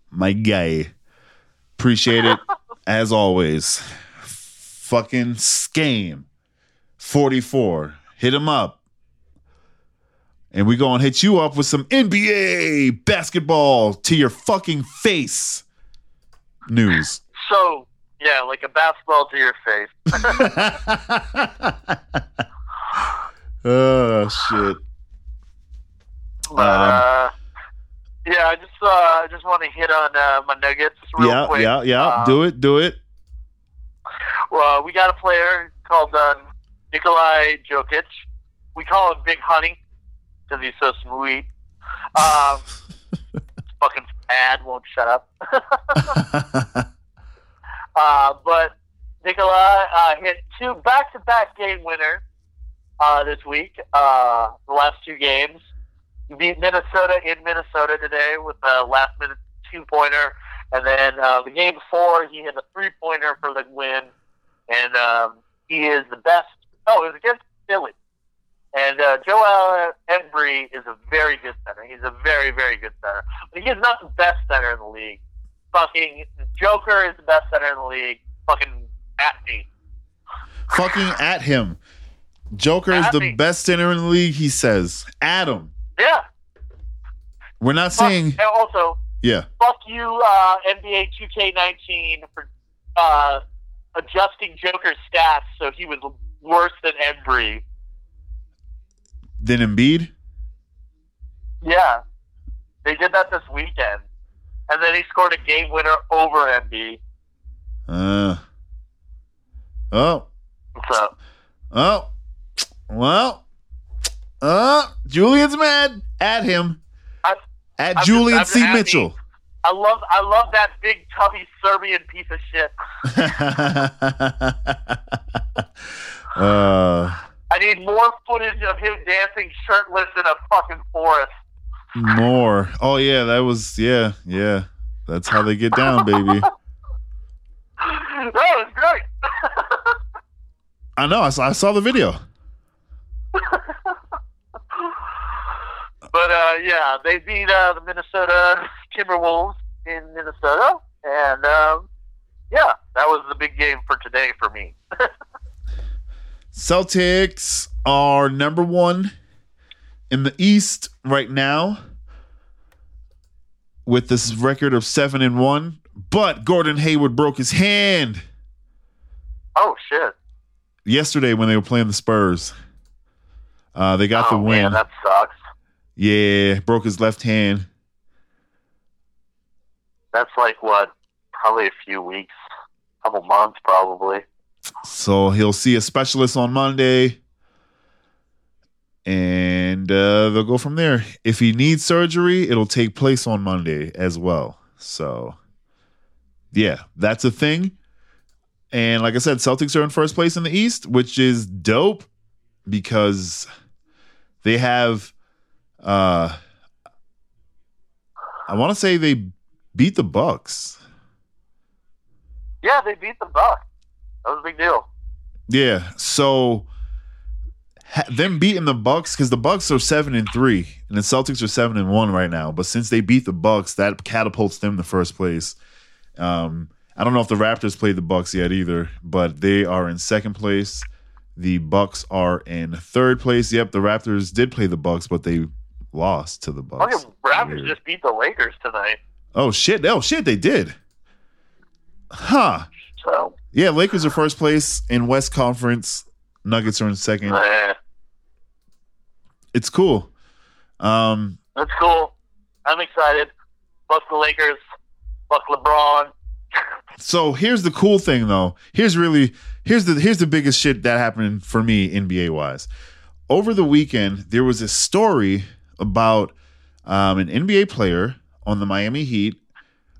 [0.09, 0.87] My guy.
[1.77, 2.39] Appreciate it
[2.87, 3.83] as always.
[4.87, 6.23] Fucking Skame.
[6.95, 7.95] 44.
[8.15, 8.81] Hit him up.
[10.53, 15.63] And we gonna hit you up with some NBA basketball to your fucking face
[16.69, 17.19] news.
[17.49, 17.85] So,
[18.21, 19.89] yeah, like a basketball to your face.
[23.65, 24.77] oh shit.
[26.49, 27.29] But, uh,
[28.25, 31.45] yeah, I just uh, I just want to hit on uh, my Nuggets real Yeah,
[31.47, 31.61] quick.
[31.61, 32.03] yeah, yeah.
[32.05, 32.95] Uh, do it, do it.
[34.51, 36.35] Well, we got a player called uh,
[36.93, 38.03] Nikolai Jokic.
[38.75, 39.77] We call him Big Honey
[40.47, 41.45] because he's so sweet.
[42.15, 42.59] Um,
[43.79, 45.29] fucking ad won't shut up.
[47.95, 48.75] uh, but
[49.25, 52.21] Nikolai uh, hit two back-to-back game winners
[52.99, 53.79] uh, this week.
[53.93, 55.61] Uh, the last two games.
[56.29, 59.37] He beat Minnesota in Minnesota today with a last-minute
[59.71, 60.33] two-pointer,
[60.71, 64.03] and then uh, the game before he hit a three-pointer for the win.
[64.69, 65.37] And um,
[65.67, 66.47] he is the best.
[66.87, 67.91] Oh, it was against Philly.
[68.77, 71.83] And uh, Joel Embiid is a very good center.
[71.87, 73.23] He's a very, very good center.
[73.53, 75.21] But he is not the best center in the league.
[75.71, 76.25] Fucking
[76.59, 78.19] Joker is the best center in the league.
[78.45, 78.87] Fucking
[79.19, 79.67] at me.
[80.75, 81.77] fucking at him.
[82.55, 83.31] Joker is the me.
[83.33, 85.05] best center in the league, he says.
[85.21, 85.71] Adam.
[85.99, 86.21] Yeah.
[87.59, 89.45] We're not Fuck, saying and also, yeah.
[89.59, 92.49] fuck you, uh, NBA 2K19 for
[92.95, 93.41] uh,
[93.95, 95.99] adjusting Joker's stats so he was
[96.41, 97.63] worse than Embiid.
[99.39, 100.11] Then Embiid?
[101.61, 102.01] Yeah.
[102.85, 104.01] They did that this weekend.
[104.69, 106.99] And then he scored a game winner over Embiid.
[107.87, 108.37] Uh
[109.91, 110.27] Oh.
[110.91, 111.15] So,
[111.71, 112.09] Oh.
[112.89, 113.45] Well.
[114.41, 116.01] Uh Julian's mad.
[116.19, 116.81] At him.
[117.79, 118.59] At I'm Julian just- C.
[118.61, 118.77] Happy.
[118.79, 119.15] Mitchell.
[119.63, 122.71] I love I love that big tubby Serbian piece of shit.
[126.37, 127.11] uh
[127.49, 131.31] I need more footage of him dancing shirtless in a fucking forest.
[131.95, 132.69] more.
[132.81, 134.65] Oh yeah, that was yeah, yeah.
[135.07, 136.39] That's how they get down, baby.
[136.39, 136.53] that
[138.33, 139.01] was great.
[140.97, 141.21] I know.
[141.21, 142.15] I saw, I saw the video.
[146.11, 149.55] But uh, yeah, they beat uh, the Minnesota Timberwolves
[149.85, 151.89] in Minnesota, and um,
[152.51, 154.73] yeah, that was the big game for today for me.
[156.53, 159.11] Celtics are number one
[160.09, 161.79] in the East right now
[163.85, 165.79] with this record of seven and one.
[166.09, 168.21] But Gordon Hayward broke his hand
[169.55, 170.15] oh shit!
[170.85, 172.53] yesterday when they were playing the Spurs.
[173.73, 174.63] Uh, they got oh the win.
[174.63, 175.35] man, that sucks.
[175.97, 177.65] Yeah, broke his left hand.
[180.13, 180.91] That's like what?
[181.33, 182.33] Probably a few weeks,
[183.03, 184.19] couple months, probably.
[184.85, 187.19] So he'll see a specialist on Monday.
[189.05, 191.05] and uh, they'll go from there.
[191.23, 194.59] If he needs surgery, it'll take place on Monday as well.
[194.77, 195.35] So,
[196.51, 197.77] yeah, that's a thing.
[198.73, 202.03] And like I said, Celtics are in first place in the East, which is dope
[202.67, 203.47] because
[204.43, 205.13] they have
[205.87, 206.37] uh
[208.47, 209.25] I want to say they
[209.75, 210.79] beat the Bucks.
[212.63, 213.65] Yeah, they beat the Bucks.
[214.25, 214.87] That was a big deal.
[215.49, 216.65] Yeah, so
[217.85, 221.41] ha- them beating the Bucks because the Bucks are seven and three, and the Celtics
[221.43, 222.51] are seven and one right now.
[222.51, 225.55] But since they beat the Bucks, that catapults them to first place.
[226.17, 229.87] Um, I don't know if the Raptors played the Bucks yet either, but they are
[229.87, 230.83] in second place.
[231.35, 233.53] The Bucks are in third place.
[233.53, 235.45] Yep, the Raptors did play the Bucks, but they
[235.93, 237.03] lost to the Bucks.
[237.03, 237.67] Fucking Raptors Weird.
[237.67, 238.97] just beat the Lakers tonight.
[239.35, 239.85] Oh shit!
[239.85, 240.25] Oh shit!
[240.25, 240.73] They did.
[242.11, 242.65] Huh?
[243.03, 246.05] So, Yeah, Lakers are first place in West Conference.
[246.43, 247.33] Nuggets are in second.
[247.33, 247.73] eh,
[249.53, 250.09] It's cool.
[250.79, 252.13] Um, that's cool.
[252.65, 253.29] I'm excited.
[253.87, 254.57] Fuck the Lakers.
[255.29, 256.11] Fuck LeBron.
[256.97, 258.55] so here's the cool thing though.
[258.73, 259.33] Here's really
[259.65, 262.67] here's the here's the biggest shit that happened for me NBA wise.
[263.29, 265.43] Over the weekend, there was a story
[265.79, 266.31] about
[266.85, 268.15] um, an NBA player
[268.45, 269.35] on the Miami Heat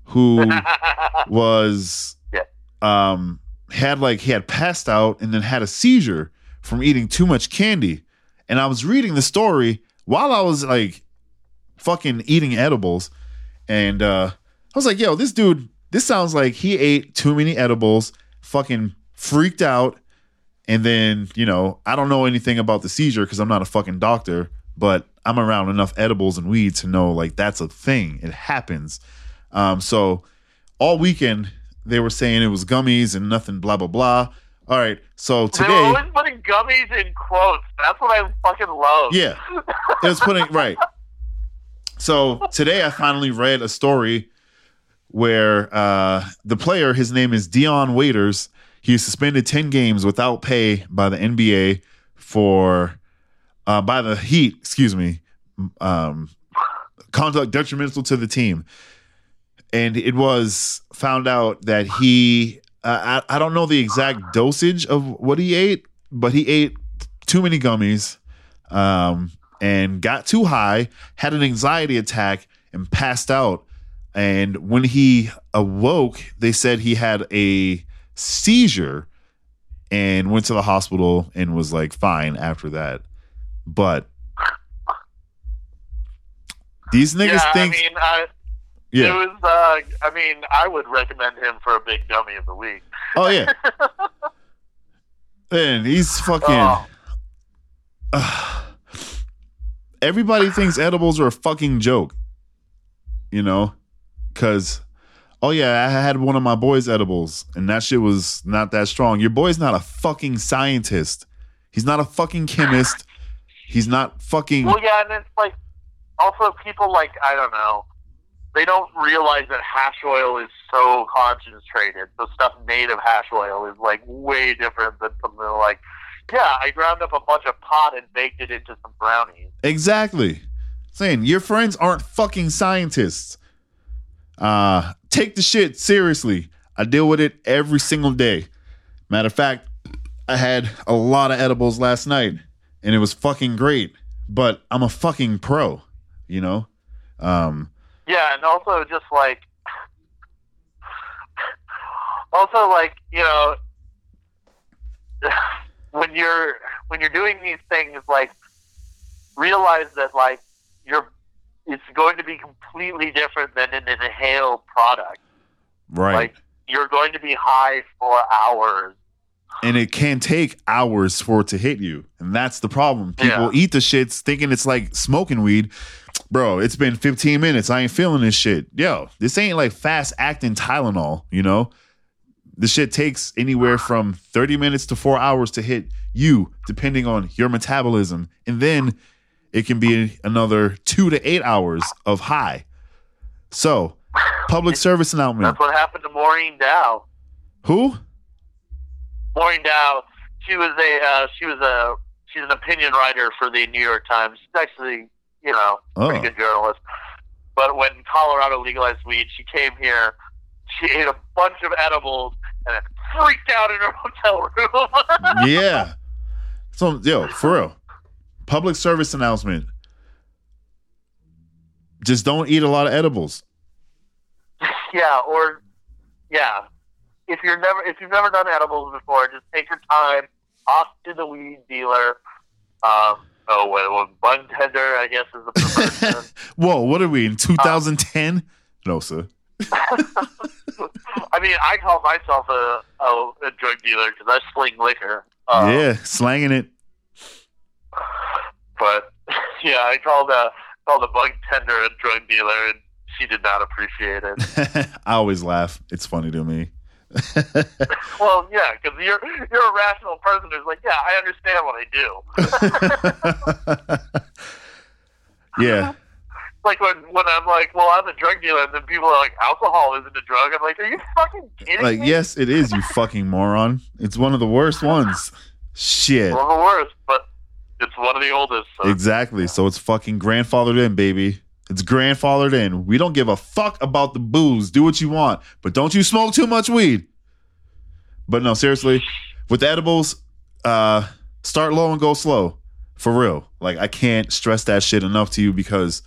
[0.04, 0.44] who
[1.28, 2.42] was Yeah.
[2.82, 7.26] um had like he had passed out and then had a seizure from eating too
[7.26, 8.02] much candy.
[8.48, 11.02] And I was reading the story while I was like
[11.76, 13.10] fucking eating edibles
[13.68, 17.56] and uh I was like, yo, this dude, this sounds like he ate too many
[17.56, 19.98] edibles, fucking freaked out.
[20.68, 23.64] And then, you know, I don't know anything about the seizure because I'm not a
[23.64, 28.20] fucking doctor, but I'm around enough edibles and weed to know like that's a thing.
[28.22, 29.00] It happens.
[29.52, 30.22] Um, so
[30.78, 31.50] all weekend
[31.84, 34.28] they were saying it was gummies and nothing, blah, blah, blah.
[34.68, 34.98] All right.
[35.16, 37.64] So today They were today, always putting gummies in quotes.
[37.78, 39.14] That's what I fucking love.
[39.14, 39.38] yeah,
[40.02, 40.76] it was putting right.
[41.98, 44.28] So today I finally read a story
[45.08, 48.50] where uh, the player, his name is Dion Waiters,
[48.82, 51.80] he was suspended 10 games without pay by the NBA
[52.14, 52.97] for,
[53.68, 55.20] uh, by the Heat, excuse me,
[55.80, 56.30] um,
[57.12, 58.64] conduct detrimental to the team.
[59.72, 64.86] And it was found out that he, uh, I, I don't know the exact dosage
[64.86, 66.76] of what he ate, but he ate
[67.26, 68.16] too many gummies
[68.70, 73.64] um, and got too high, had an anxiety attack, and passed out.
[74.14, 79.06] And when he awoke, they said he had a seizure
[79.90, 83.02] and went to the hospital and was like fine after that.
[83.74, 84.06] But
[86.92, 88.26] these niggas yeah, think, I mean, I,
[88.92, 89.38] yeah, it was.
[89.42, 92.82] Uh, I mean, I would recommend him for a big dummy of the week.
[93.16, 93.52] oh yeah,
[95.50, 96.46] and he's fucking.
[96.48, 96.86] Oh,
[100.02, 102.14] everybody thinks edibles are a fucking joke,
[103.30, 103.74] you know,
[104.32, 104.80] because
[105.42, 108.88] oh yeah, I had one of my boys' edibles and that shit was not that
[108.88, 109.20] strong.
[109.20, 111.26] Your boy's not a fucking scientist.
[111.70, 113.04] He's not a fucking chemist.
[113.68, 114.64] He's not fucking.
[114.64, 115.54] well, yeah, and it's like
[116.18, 117.84] also people like I don't know.
[118.54, 122.08] They don't realize that hash oil is so concentrated.
[122.18, 125.80] The stuff made of hash oil is like way different than something like,
[126.32, 129.48] yeah, I ground up a bunch of pot and baked it into some brownies.
[129.62, 130.40] Exactly.
[130.92, 133.36] Saying your friends aren't fucking scientists.
[134.38, 136.48] Uh, take the shit seriously.
[136.74, 138.46] I deal with it every single day.
[139.10, 139.68] Matter of fact,
[140.26, 142.34] I had a lot of edibles last night
[142.82, 143.94] and it was fucking great.
[144.28, 145.82] But I'm a fucking pro,
[146.26, 146.66] you know?
[147.18, 147.70] Um,
[148.06, 149.40] Yeah, and also just like,
[152.32, 153.56] also like you know,
[155.92, 156.56] when you're
[156.88, 158.30] when you're doing these things, like
[159.36, 160.40] realize that like
[160.86, 161.10] you're
[161.66, 165.18] it's going to be completely different than an inhaled product.
[165.90, 166.14] right.
[166.14, 166.34] Like
[166.66, 168.94] you're going to be high for hours.
[169.62, 172.04] And it can take hours for it to hit you.
[172.20, 173.14] And that's the problem.
[173.14, 173.60] People Yeah.
[173.60, 175.70] eat the shits thinking it's like smoking weed.
[176.30, 177.68] Bro, it's been 15 minutes.
[177.70, 178.66] I ain't feeling this shit.
[178.76, 181.70] Yo, this ain't like fast acting Tylenol, you know?
[182.56, 187.28] This shit takes anywhere from 30 minutes to four hours to hit you, depending on
[187.34, 188.28] your metabolism.
[188.46, 188.94] And then
[189.52, 192.64] it can be another two to eight hours of high.
[193.50, 193.96] So,
[194.48, 195.44] public service announcement.
[195.44, 197.02] That's what happened to Maureen Dowd.
[197.66, 197.94] Who?
[199.36, 200.02] Maureen Dowd,
[200.46, 201.94] she was a uh, she was a
[202.26, 204.38] she's an opinion writer for the New York Times.
[204.40, 205.08] She's actually,
[205.42, 206.08] you know, Oh.
[206.08, 206.80] pretty good journalist.
[207.54, 210.14] But when Colorado legalized weed, she came here.
[210.80, 212.34] She ate a bunch of edibles
[212.66, 212.82] and then
[213.24, 214.88] freaked out in her hotel room.
[215.48, 215.94] yeah.
[216.72, 217.76] So yo, for real.
[218.46, 219.66] public service announcement.
[222.04, 223.42] Just don't eat a lot of edibles.
[224.94, 225.60] Yeah, or
[226.30, 226.62] yeah.
[227.28, 230.24] If you're never if you've never done edibles before, just take your time.
[230.66, 232.18] Off to the weed dealer.
[232.82, 233.16] Um,
[233.48, 234.78] oh, what, what bun tender?
[234.78, 236.24] I guess is the preferred.
[236.56, 238.42] Whoa, what are we in 2010?
[238.86, 239.28] no, sir.
[241.32, 245.24] I mean, I call myself a a, a drug dealer because I sling liquor.
[245.48, 246.66] Um, yeah, slanging it.
[248.78, 249.10] But
[249.64, 250.50] yeah, I called a
[250.86, 252.78] called a bug tender a drug dealer, and
[253.18, 254.88] she did not appreciate it.
[255.06, 255.82] I always laugh.
[255.90, 256.70] It's funny to me.
[258.20, 259.20] well, yeah, because you're
[259.50, 261.86] you're a rational person who's like, yeah, I understand what I
[265.56, 265.62] do.
[265.62, 265.92] yeah.
[266.64, 269.32] like when when I'm like, well, I'm a drug dealer, and then people are like,
[269.42, 270.52] alcohol isn't a drug.
[270.54, 272.08] I'm like, are you fucking kidding Like, me?
[272.08, 273.80] yes, it is, you fucking moron.
[273.98, 275.32] It's one of the worst ones.
[275.74, 276.32] Shit.
[276.34, 277.28] One of the worst, but
[277.80, 278.68] it's one of the oldest.
[278.82, 278.88] So.
[278.90, 279.46] Exactly.
[279.46, 281.40] So it's fucking grandfathered in, baby.
[281.70, 282.86] It's grandfathered in.
[282.86, 284.70] We don't give a fuck about the booze.
[284.70, 287.06] Do what you want, but don't you smoke too much weed.
[288.28, 289.02] But no, seriously,
[289.48, 290.16] with edibles,
[290.64, 291.08] uh,
[291.42, 292.58] start low and go slow.
[292.96, 293.48] For real.
[293.60, 296.02] Like I can't stress that shit enough to you because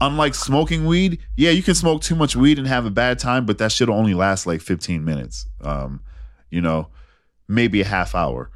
[0.00, 3.46] unlike smoking weed, yeah, you can smoke too much weed and have a bad time,
[3.46, 5.46] but that shit will only last like 15 minutes.
[5.62, 6.02] Um,
[6.50, 6.88] you know,
[7.48, 8.50] maybe a half hour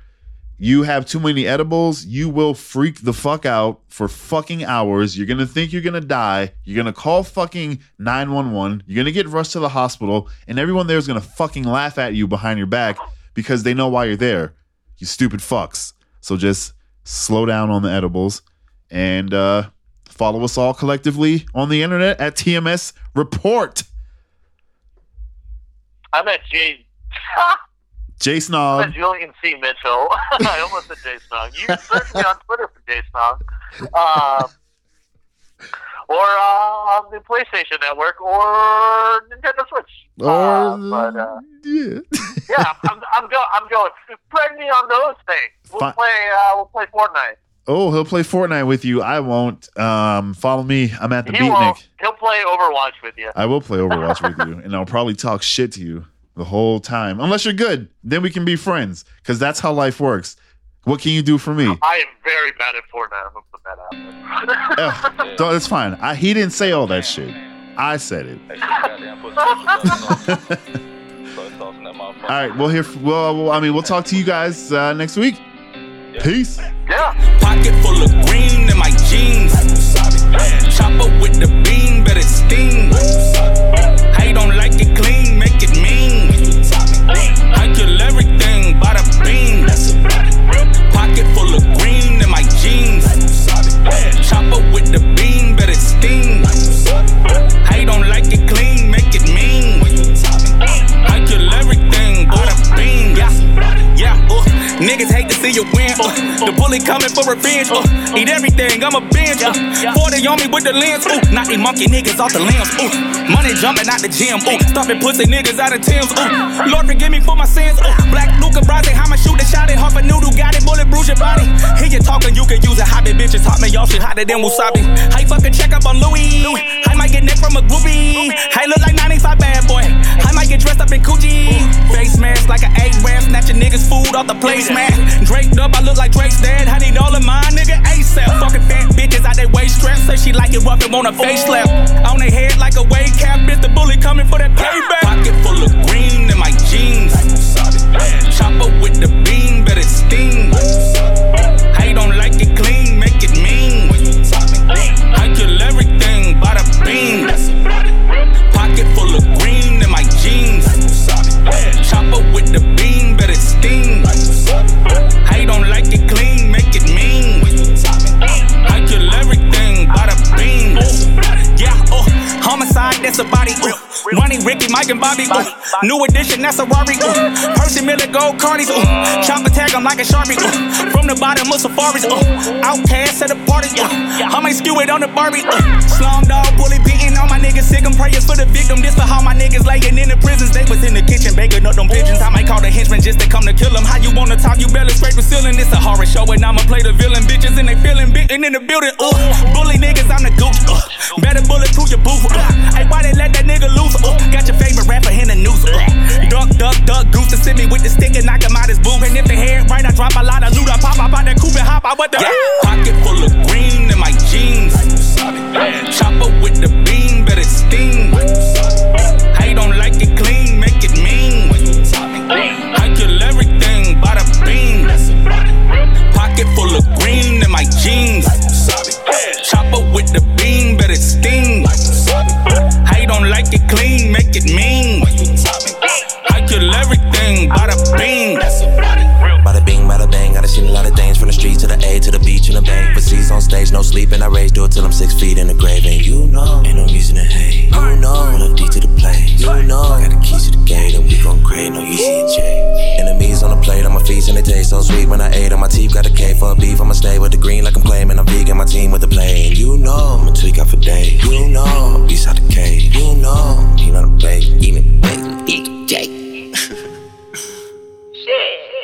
[0.59, 5.17] you have too many edibles, you will freak the fuck out for fucking hours.
[5.17, 6.53] You're gonna think you're gonna die.
[6.65, 8.83] You're gonna call fucking 911.
[8.87, 12.15] You're gonna get rushed to the hospital, and everyone there is gonna fucking laugh at
[12.15, 12.97] you behind your back
[13.35, 14.55] because they know why you're there.
[14.99, 15.93] You stupid fucks.
[16.21, 16.73] So just
[17.05, 18.43] slow down on the edibles
[18.91, 19.71] and uh,
[20.05, 23.83] follow us all collectively on the internet at TMS Report.
[26.13, 26.87] I'm at J.
[28.19, 29.55] J at Julian C.
[29.57, 30.09] Mitchell.
[30.33, 31.17] I almost said J.
[31.31, 31.61] Snog.
[31.61, 33.03] You can search me on Twitter for J.
[33.15, 33.41] Snog.
[33.95, 34.51] Um,
[36.09, 39.91] or uh, on the PlayStation Network or Nintendo Switch.
[40.23, 41.99] Uh, but uh, yeah.
[42.49, 43.91] yeah, I'm, I'm, go- I'm going.
[44.29, 45.73] Spread me on those things.
[45.73, 46.29] We'll play.
[46.35, 47.37] Uh, we'll play Fortnite.
[47.69, 49.03] Oh, he'll play Fortnite with you.
[49.03, 49.77] I won't.
[49.79, 50.93] Um, follow me.
[51.01, 51.77] I'm at the He won't.
[51.77, 51.87] Beatnik.
[52.01, 53.33] He'll play Overwatch with you.
[53.35, 56.07] I will play Overwatch with you, and I'll probably talk shit to you
[56.37, 57.21] the whole time.
[57.21, 59.05] Unless you're good, then we can be friends.
[59.23, 60.37] Because that's how life works.
[60.85, 61.67] What can you do for me?
[61.83, 63.27] I am very bad at Fortnite.
[63.27, 63.91] I'm gonna put that out
[64.77, 64.87] there.
[64.87, 65.95] Ugh, don't- that's fine.
[65.95, 67.35] I, he didn't say all that shit.
[67.79, 68.39] I said it.
[72.23, 72.85] All right, we'll hear.
[73.03, 75.37] Well, well, I mean, we'll talk to you guys uh, next week.
[76.23, 76.59] Peace.
[76.89, 77.13] yeah.
[77.41, 79.53] Pocket full of green in my jeans.
[80.77, 82.91] Chopper with the beam, bet it sting.
[84.19, 85.16] I don't like it clean, make it mean.
[87.97, 89.65] Kill everything by the beam.
[90.93, 93.07] Pocket full of green in my jeans.
[94.29, 96.45] Chopper with the beam, bet it sting.
[97.71, 99.81] I don't like it clean, make it mean.
[101.09, 103.17] I kill everything by the beam.
[103.17, 103.33] Yeah,
[103.97, 104.29] yeah.
[104.31, 105.93] Uh, niggas hate to see you win.
[105.97, 106.13] Uh,
[106.45, 107.69] the bully coming for revenge.
[107.71, 107.85] Uh,
[108.17, 109.43] eat everything, I'm a binge.
[109.43, 109.53] Uh,
[109.95, 111.07] 40 on me with the lens.
[111.09, 112.69] Ooh, knock these monkey niggas off the limbs.
[112.81, 112.91] Ooh,
[113.33, 114.41] money jumping out the gym.
[114.45, 116.13] Ooh, stopping pussy niggas out of Tim's.
[116.13, 117.79] Ooh, Lord forgive me for my sins.
[117.81, 119.79] Ooh, black Luca Brasi, how my shoot a shot it.
[119.79, 121.45] Half a noodle, got it, bullet bruise your body.
[121.81, 122.89] Hear you talking, you can use it.
[122.89, 124.85] Hobby bitches hot me, y'all shit hotter than wasabi.
[125.13, 126.45] How you fucking check up on Louis?
[126.87, 128.31] I might get neck from a groupie.
[128.33, 129.85] I look like 95 bad boy.
[129.85, 131.56] I might get dressed up in Coogi.
[132.57, 135.27] Like an eight ram, snatching niggas food off the placemat.
[135.27, 136.69] Draped up, I look like Drake's dad.
[136.69, 138.41] I need all of mine, nigga ASAP.
[138.41, 139.99] Fucking fat bitches out they waist strap.
[139.99, 141.69] Say she like it rough and want a face slap.
[142.09, 143.61] On their head like a wave cap, bitch.
[143.61, 145.05] The bully coming for that payback.
[145.05, 147.13] Pocket full of green in my jeans.
[148.35, 149.85] Chopper with the beam, bet it
[173.19, 173.53] a body.
[173.65, 173.76] Ooh.
[174.67, 175.25] Ricky, Mike, and Bobby.
[175.25, 175.87] Ooh.
[175.87, 176.97] New edition, that's a Rari.
[176.99, 177.55] Ooh.
[177.55, 178.71] Percy Miller, gold cardies.
[178.71, 178.83] Ooh.
[179.23, 180.39] Chopper tag, I'm like a sharpie.
[180.39, 180.91] Ooh.
[180.91, 182.05] From the bottom of safaris.
[182.05, 182.63] Ooh.
[182.63, 183.69] OutKast at the party.
[183.79, 183.87] Ooh.
[183.87, 185.47] I might skew it on the Barbie.
[185.47, 185.81] Ooh.
[185.87, 187.67] Slum dog, bully beating all my niggas.
[187.67, 188.83] Sick prayers for the victim.
[188.83, 190.53] This for how my niggas laying in the prisons.
[190.53, 192.21] They was in the kitchen baking up them pigeons.
[192.21, 193.85] I might call the henchmen just to come to kill them.
[193.85, 194.59] How you wanna talk?
[194.61, 195.59] You better scrape the ceiling.
[195.59, 197.25] It's a horror show, and I'ma play the villain.
[197.25, 198.95] Bitches and they feeling bitten in the building.
[199.01, 199.17] Ooh.
[199.57, 200.59] Bully niggas, I'm the gooch.
[200.69, 200.79] Uh.
[201.23, 202.27] Better bullet through your booth.
[202.29, 202.39] Uh.
[202.77, 203.97] Hey, why they let that nigga loose?
[204.05, 204.15] Uh.
[204.31, 205.65] Got your favorite rapper in the news.
[205.65, 206.29] Uh.
[206.29, 208.79] Duck, duck, duck, goose to send me with the stick and knock him out his.
[209.07, 209.37] And if they
[209.71, 210.69] right, I drop a lot of loot.
[210.69, 212.33] I pop up that coupe and hop out with the yeah.
[212.65, 214.75] pocket full of green in my jeans.
[215.97, 218.15] Chopper with the beam, better sting.
[219.37, 221.53] I don't like it clean, make it mean.
[222.75, 224.89] I kill everything by the beam.
[226.13, 228.27] Pocket full of green in my jeans.
[229.45, 231.67] Chopper with the beam, better sting.
[232.87, 234.06] I don't like it clean
[234.37, 235.03] it mean.
[236.31, 238.37] I kill everything, by the bing.
[239.47, 240.37] Bada bing, bada bang.
[240.37, 242.19] I done seen a lot of things from the streets to the A to the
[242.19, 242.95] beach and the bank.
[242.95, 244.21] But seas on stage, no sleeping.
[244.21, 245.87] I raise do it till I'm six feet in the grave.
[245.87, 247.73] And you know, ain't no reason to hate.
[247.73, 249.25] You know, I love D to the play.
[249.39, 252.41] You know, I got the keys to the gate and we gon' create no easy
[252.41, 252.86] and
[254.07, 255.93] feast and it tastes so sweet when I ate on my teeth.
[255.93, 258.11] Got a K for beef, I'ma stay with the green like I'm playing.
[258.11, 259.53] I'm vegan, my team with the plane.
[259.53, 261.19] You know, I'ma tweak out for day.
[261.25, 262.95] You know, I'm beast out the cave.
[262.95, 266.57] You know, he not a bake, eating bake, eat Jake.
[268.15, 268.76] Shit.